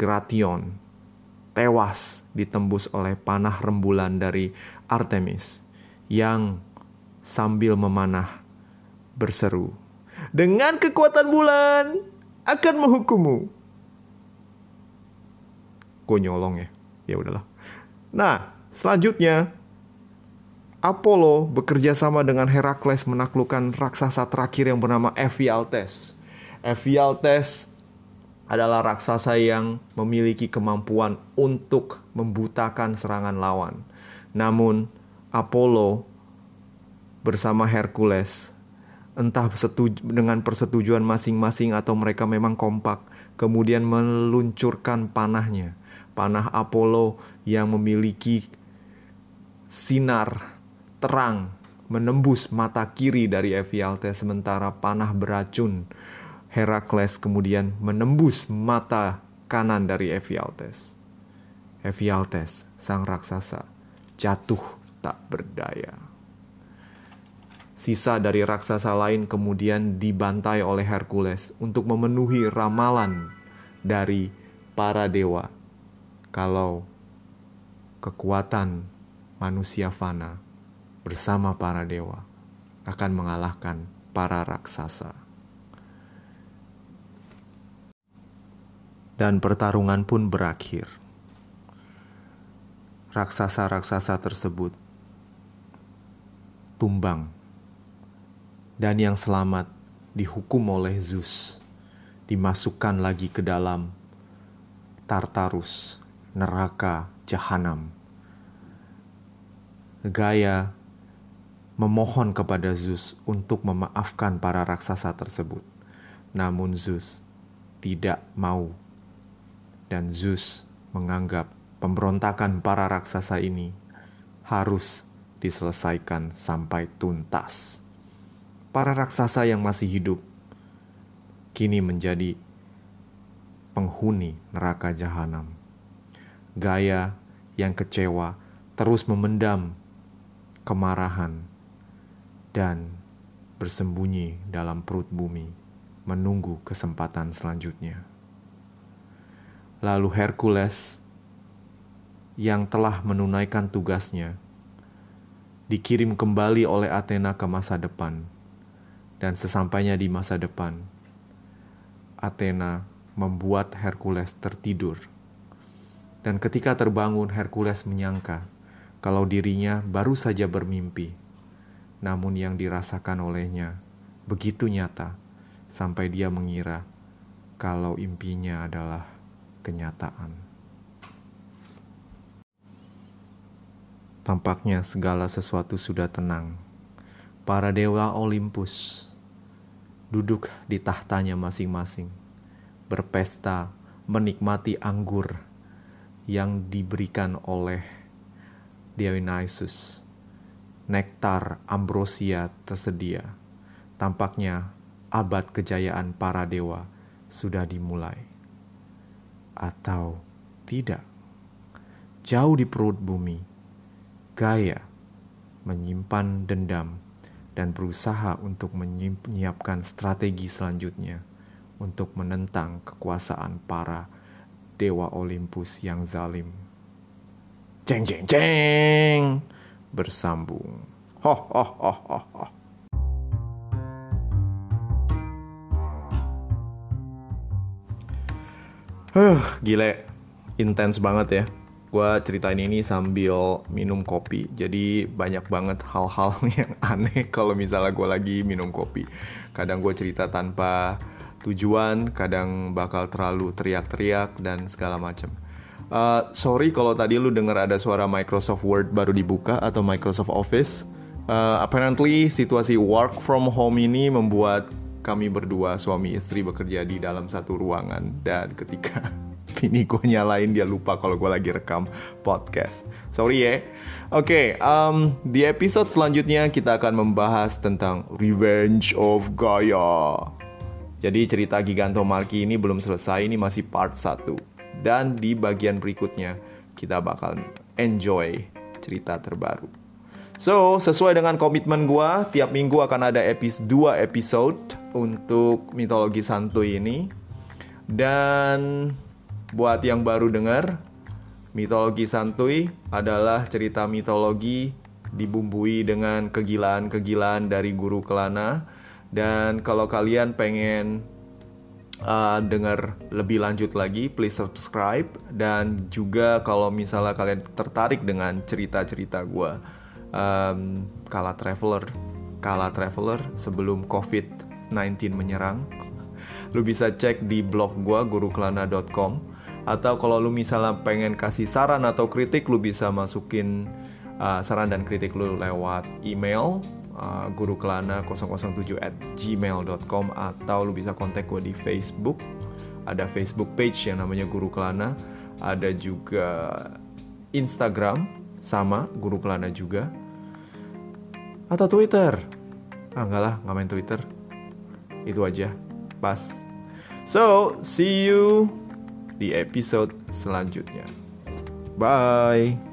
Gratión, 0.00 0.74
tewas 1.54 2.26
ditembus 2.34 2.90
oleh 2.90 3.14
panah 3.14 3.62
rembulan 3.62 4.18
dari 4.18 4.50
Artemis 4.90 5.61
yang 6.12 6.60
sambil 7.24 7.72
memanah 7.72 8.44
berseru, 9.16 9.72
dengan 10.28 10.76
kekuatan 10.76 11.24
bulan 11.32 11.84
akan 12.44 12.74
menghukummu. 12.76 13.48
Gue 16.04 16.18
nyolong 16.20 16.60
ya, 16.60 16.68
ya 17.08 17.16
udahlah. 17.16 17.44
Nah, 18.12 18.52
selanjutnya 18.76 19.56
Apollo 20.84 21.48
bekerja 21.48 21.96
sama 21.96 22.20
dengan 22.20 22.44
Herakles 22.44 23.08
menaklukkan 23.08 23.72
raksasa 23.72 24.28
terakhir 24.28 24.68
yang 24.68 24.82
bernama 24.82 25.16
Ephialtes. 25.16 26.12
Ephialtes 26.60 27.72
adalah 28.52 28.84
raksasa 28.84 29.40
yang 29.40 29.80
memiliki 29.96 30.44
kemampuan 30.50 31.16
untuk 31.40 32.04
membutakan 32.12 32.92
serangan 32.98 33.40
lawan. 33.40 33.80
Namun, 34.36 34.92
Apollo 35.32 36.04
bersama 37.24 37.64
Hercules 37.64 38.52
entah 39.12 39.48
setuju, 39.52 40.00
dengan 40.00 40.40
persetujuan 40.40 41.04
masing-masing 41.04 41.76
atau 41.76 41.92
mereka 41.92 42.24
memang 42.24 42.56
kompak, 42.56 43.04
kemudian 43.36 43.84
meluncurkan 43.84 45.12
panahnya, 45.12 45.76
panah 46.16 46.48
Apollo 46.48 47.20
yang 47.44 47.68
memiliki 47.72 48.48
sinar 49.68 50.56
terang 51.00 51.52
menembus 51.92 52.48
mata 52.48 52.84
kiri 52.88 53.28
dari 53.28 53.52
Ephialtes 53.52 54.24
sementara 54.24 54.72
panah 54.72 55.12
beracun 55.12 55.84
Herakles 56.52 57.16
kemudian 57.16 57.72
menembus 57.80 58.52
mata 58.52 59.24
kanan 59.48 59.88
dari 59.88 60.12
Ephialtes. 60.12 60.92
Ephialtes, 61.80 62.68
sang 62.76 63.08
raksasa, 63.08 63.64
jatuh 64.20 64.81
tak 65.02 65.18
berdaya. 65.28 66.12
Sisa 67.82 68.22
dari 68.22 68.46
raksasa 68.46 68.94
lain 68.94 69.26
kemudian 69.26 69.98
dibantai 69.98 70.62
oleh 70.62 70.86
Hercules 70.86 71.50
untuk 71.58 71.82
memenuhi 71.90 72.46
ramalan 72.46 73.34
dari 73.82 74.30
para 74.78 75.10
dewa. 75.10 75.50
Kalau 76.30 76.86
kekuatan 77.98 78.86
manusia 79.42 79.90
fana 79.90 80.38
bersama 81.02 81.58
para 81.58 81.82
dewa 81.82 82.22
akan 82.86 83.10
mengalahkan 83.10 83.82
para 84.14 84.46
raksasa. 84.46 85.18
Dan 89.18 89.42
pertarungan 89.42 90.06
pun 90.06 90.30
berakhir. 90.30 90.86
Raksasa-raksasa 93.10 94.22
tersebut 94.22 94.81
tumbang 96.82 97.30
dan 98.74 98.98
yang 98.98 99.14
selamat 99.14 99.70
dihukum 100.18 100.66
oleh 100.66 100.98
Zeus, 100.98 101.62
dimasukkan 102.26 102.98
lagi 102.98 103.30
ke 103.30 103.38
dalam 103.38 103.94
Tartarus, 105.06 106.02
neraka 106.34 107.06
jahanam. 107.22 107.86
Gaya 110.02 110.74
memohon 111.78 112.34
kepada 112.34 112.74
Zeus 112.74 113.14
untuk 113.30 113.62
memaafkan 113.62 114.42
para 114.42 114.66
raksasa 114.66 115.14
tersebut. 115.14 115.62
Namun 116.34 116.74
Zeus 116.74 117.22
tidak 117.78 118.18
mau 118.34 118.74
dan 119.86 120.10
Zeus 120.10 120.66
menganggap 120.90 121.46
pemberontakan 121.78 122.58
para 122.58 122.90
raksasa 122.90 123.38
ini 123.38 123.70
harus 124.42 125.06
diselesaikan 125.42 126.30
sampai 126.38 126.86
tuntas 127.02 127.82
para 128.72 128.96
raksasa 128.96 129.44
yang 129.44 129.60
masih 129.60 129.84
hidup 129.84 130.18
kini 131.52 131.84
menjadi 131.84 132.32
penghuni 133.76 134.40
neraka 134.48 134.96
jahanam. 134.96 135.52
Gaya 136.56 137.12
yang 137.60 137.76
kecewa 137.76 138.40
terus 138.72 139.04
memendam 139.04 139.76
kemarahan 140.64 141.44
dan 142.56 142.96
bersembunyi 143.60 144.40
dalam 144.48 144.80
perut 144.80 145.06
bumi, 145.12 145.52
menunggu 146.08 146.60
kesempatan 146.64 147.30
selanjutnya. 147.30 148.00
Lalu 149.84 150.08
Hercules 150.16 151.04
yang 152.40 152.64
telah 152.64 153.04
menunaikan 153.04 153.68
tugasnya 153.68 154.40
dikirim 155.72 156.12
kembali 156.20 156.68
oleh 156.68 156.92
Athena 156.92 157.32
ke 157.32 157.48
masa 157.48 157.80
depan 157.80 158.28
dan 159.16 159.40
sesampainya 159.40 159.96
di 159.96 160.04
masa 160.12 160.36
depan, 160.36 160.76
Athena 162.20 162.84
membuat 163.16 163.72
Hercules 163.80 164.36
tertidur. 164.36 165.00
Dan 166.20 166.36
ketika 166.36 166.76
terbangun, 166.76 167.32
Hercules 167.32 167.88
menyangka 167.88 168.44
kalau 169.00 169.24
dirinya 169.24 169.80
baru 169.80 170.12
saja 170.12 170.44
bermimpi. 170.44 171.16
Namun 172.04 172.36
yang 172.36 172.60
dirasakan 172.60 173.24
olehnya 173.24 173.80
begitu 174.28 174.68
nyata 174.68 175.16
sampai 175.72 176.12
dia 176.12 176.28
mengira 176.28 176.84
kalau 177.56 177.96
impinya 177.96 178.68
adalah 178.68 179.08
kenyataan. 179.64 180.51
Tampaknya 184.22 184.86
segala 184.86 185.26
sesuatu 185.26 185.74
sudah 185.74 186.06
tenang. 186.06 186.54
Para 187.42 187.74
dewa 187.74 188.14
Olympus 188.14 189.10
duduk 190.14 190.46
di 190.70 190.78
tahtanya 190.78 191.34
masing-masing, 191.34 192.06
berpesta, 192.86 193.74
menikmati 194.06 194.78
anggur 194.78 195.42
yang 196.30 196.70
diberikan 196.70 197.34
oleh 197.50 197.82
Dionysus. 198.94 200.06
Nektar 200.86 201.58
ambrosia 201.66 202.54
tersedia. 202.62 203.26
Tampaknya 203.98 204.70
abad 205.10 205.50
kejayaan 205.50 206.14
para 206.14 206.46
dewa 206.46 206.86
sudah 207.26 207.66
dimulai. 207.66 208.22
Atau 209.58 210.22
tidak. 210.62 211.02
Jauh 212.22 212.54
di 212.54 212.62
perut 212.62 212.94
bumi, 212.94 213.51
Gaia 214.32 214.80
menyimpan 215.68 216.48
dendam 216.48 216.96
dan 217.52 217.76
berusaha 217.76 218.40
untuk 218.40 218.72
menyiapkan 218.72 219.84
strategi 219.84 220.48
selanjutnya 220.48 221.20
untuk 221.76 222.16
menentang 222.16 222.80
kekuasaan 222.80 223.60
para 223.68 224.08
dewa 224.80 225.12
Olympus 225.12 225.84
yang 225.84 226.08
zalim. 226.08 226.48
Ceng 227.84 228.08
ceng 228.08 228.24
ceng 228.24 229.44
bersambung. 229.92 230.80
Ho 231.20 231.34
ho 231.36 231.64
ho 231.76 231.92
ho 231.92 232.18
ho. 232.32 232.46
Huh, 239.12 239.44
gile, 239.60 240.08
intens 240.56 240.96
banget 240.96 241.28
ya. 241.28 241.44
Gue 241.92 242.10
ceritain 242.24 242.56
ini 242.56 242.80
sambil 242.80 243.60
minum 243.68 244.00
kopi. 244.00 244.48
Jadi 244.56 245.04
banyak 245.04 245.44
banget 245.52 245.84
hal-hal 245.84 246.40
yang 246.58 246.72
aneh 246.80 247.28
kalau 247.28 247.52
misalnya 247.52 247.92
gue 247.92 248.08
lagi 248.08 248.36
minum 248.40 248.72
kopi. 248.72 249.04
Kadang 249.52 249.84
gue 249.84 249.92
cerita 249.92 250.32
tanpa 250.32 250.96
tujuan 251.44 252.16
kadang 252.16 252.72
bakal 252.72 253.12
terlalu 253.12 253.52
teriak-teriak 253.52 254.38
dan 254.40 254.70
segala 254.70 254.94
macam 254.94 255.34
uh, 255.92 256.32
sorry 256.32 256.72
kalau 256.72 256.96
tadi 256.96 257.20
lu 257.20 257.28
dengar 257.28 257.68
ada 257.68 257.76
suara 257.76 258.08
Microsoft 258.08 258.64
Word 258.64 258.90
baru 258.90 259.12
dibuka 259.12 259.60
atau 259.60 259.84
Microsoft 259.84 260.32
Office. 260.32 260.88
Uh, 261.30 261.62
apparently 261.62 262.26
situasi 262.26 262.74
work 262.74 263.14
from 263.22 263.46
home 263.46 263.78
ini 263.78 264.10
membuat 264.10 264.66
kami 265.06 265.30
berdua 265.30 265.78
suami 265.78 266.18
istri 266.18 266.42
bekerja 266.42 266.82
di 266.82 266.98
dalam 266.98 267.30
satu 267.30 267.54
ruangan. 267.54 268.10
Dan 268.26 268.58
ketika 268.58 269.06
ini 269.62 269.86
gue 269.86 270.02
nyalain 270.02 270.50
dia 270.50 270.66
lupa 270.66 270.98
kalau 270.98 271.14
gue 271.14 271.30
lagi 271.30 271.54
rekam 271.54 271.86
podcast. 272.26 272.84
Sorry 273.14 273.46
ya. 273.46 273.54
Oke, 274.12 274.28
okay, 274.28 274.46
um, 274.60 275.16
di 275.24 275.46
episode 275.46 275.88
selanjutnya 275.88 276.50
kita 276.52 276.76
akan 276.76 277.00
membahas 277.00 277.56
tentang 277.56 278.04
Revenge 278.20 278.92
of 278.98 279.32
Gaia. 279.38 280.28
Jadi 281.02 281.26
cerita 281.26 281.58
Gigantomachy 281.58 282.46
ini 282.46 282.54
belum 282.54 282.78
selesai, 282.78 283.26
ini 283.26 283.34
masih 283.34 283.66
part 283.66 283.96
1. 283.98 284.22
Dan 284.84 285.16
di 285.16 285.34
bagian 285.34 285.80
berikutnya 285.80 286.36
kita 286.76 287.02
bakal 287.02 287.40
enjoy 287.80 288.38
cerita 288.78 289.18
terbaru. 289.18 289.66
So, 290.42 290.82
sesuai 290.82 291.14
dengan 291.18 291.38
komitmen 291.38 291.86
gue, 291.86 292.10
tiap 292.34 292.50
minggu 292.50 292.82
akan 292.82 293.14
ada 293.14 293.22
episode 293.22 293.68
2 293.70 294.02
episode 294.02 294.58
untuk 294.90 295.70
mitologi 295.76 296.24
santuy 296.24 296.82
ini. 296.82 297.06
Dan 297.86 298.90
Buat 299.52 299.84
yang 299.84 300.00
baru 300.00 300.32
dengar, 300.32 300.80
mitologi 301.52 302.08
santuy 302.08 302.72
adalah 302.88 303.44
cerita 303.44 303.84
mitologi 303.84 304.72
dibumbui 305.12 305.84
dengan 305.84 306.32
kegilaan-kegilaan 306.32 307.52
dari 307.52 307.76
guru 307.76 308.00
Kelana. 308.00 308.64
Dan 309.12 309.60
kalau 309.60 309.84
kalian 309.84 310.32
pengen 310.32 311.04
uh, 312.00 312.40
dengar 312.40 312.96
lebih 313.12 313.44
lanjut 313.44 313.76
lagi, 313.76 314.08
please 314.08 314.40
subscribe. 314.40 315.04
Dan 315.28 315.84
juga 315.92 316.40
kalau 316.40 316.72
misalnya 316.72 317.12
kalian 317.12 317.44
tertarik 317.52 318.08
dengan 318.08 318.40
cerita-cerita 318.48 319.20
gue, 319.28 319.60
um, 320.16 320.88
Kala 321.12 321.36
Traveler, 321.36 321.84
Kala 322.40 322.72
Traveler 322.72 323.20
sebelum 323.36 323.84
COVID-19 323.84 325.12
menyerang, 325.12 325.60
lu 326.56 326.64
bisa 326.64 326.88
cek 326.88 327.28
di 327.28 327.44
blog 327.44 327.84
gue 327.84 328.00
gurukelana.com 328.08 329.31
atau 329.62 329.94
kalau 329.94 330.18
lu 330.18 330.34
misalnya 330.34 330.74
pengen 330.82 331.14
kasih 331.14 331.46
saran 331.46 331.86
atau 331.86 332.10
kritik 332.10 332.50
lu 332.50 332.58
bisa 332.58 332.90
masukin 332.90 333.70
uh, 334.18 334.42
saran 334.42 334.70
dan 334.74 334.82
kritik 334.82 335.14
lu 335.14 335.38
lewat 335.38 335.86
email 336.02 336.58
uh, 336.98 337.30
gurukelana 337.32 338.02
007 338.04 338.78
at 338.82 338.94
gmail.com 339.14 340.12
atau 340.12 340.58
lu 340.66 340.72
bisa 340.74 340.92
kontak 340.92 341.28
gue 341.28 341.52
di 341.52 341.54
Facebook. 341.54 342.20
Ada 342.82 343.06
Facebook 343.06 343.46
page 343.54 343.86
yang 343.86 344.02
namanya 344.02 344.26
Guru 344.26 344.50
Kelana. 344.50 344.98
Ada 345.38 345.70
juga 345.70 346.50
Instagram 347.30 348.06
sama 348.42 348.90
Guru 348.98 349.22
Kelana 349.22 349.54
juga. 349.54 349.86
Atau 351.46 351.70
Twitter. 351.70 352.18
Ah 352.98 353.06
enggak 353.06 353.22
lah 353.22 353.34
nggak 353.46 353.54
main 353.54 353.70
Twitter. 353.70 354.00
Itu 355.06 355.22
aja. 355.22 355.54
Pas. 356.02 356.34
So 357.06 357.54
see 357.62 358.10
you 358.10 358.50
di 359.16 359.32
episode 359.36 359.92
selanjutnya. 360.10 360.84
Bye. 361.76 362.71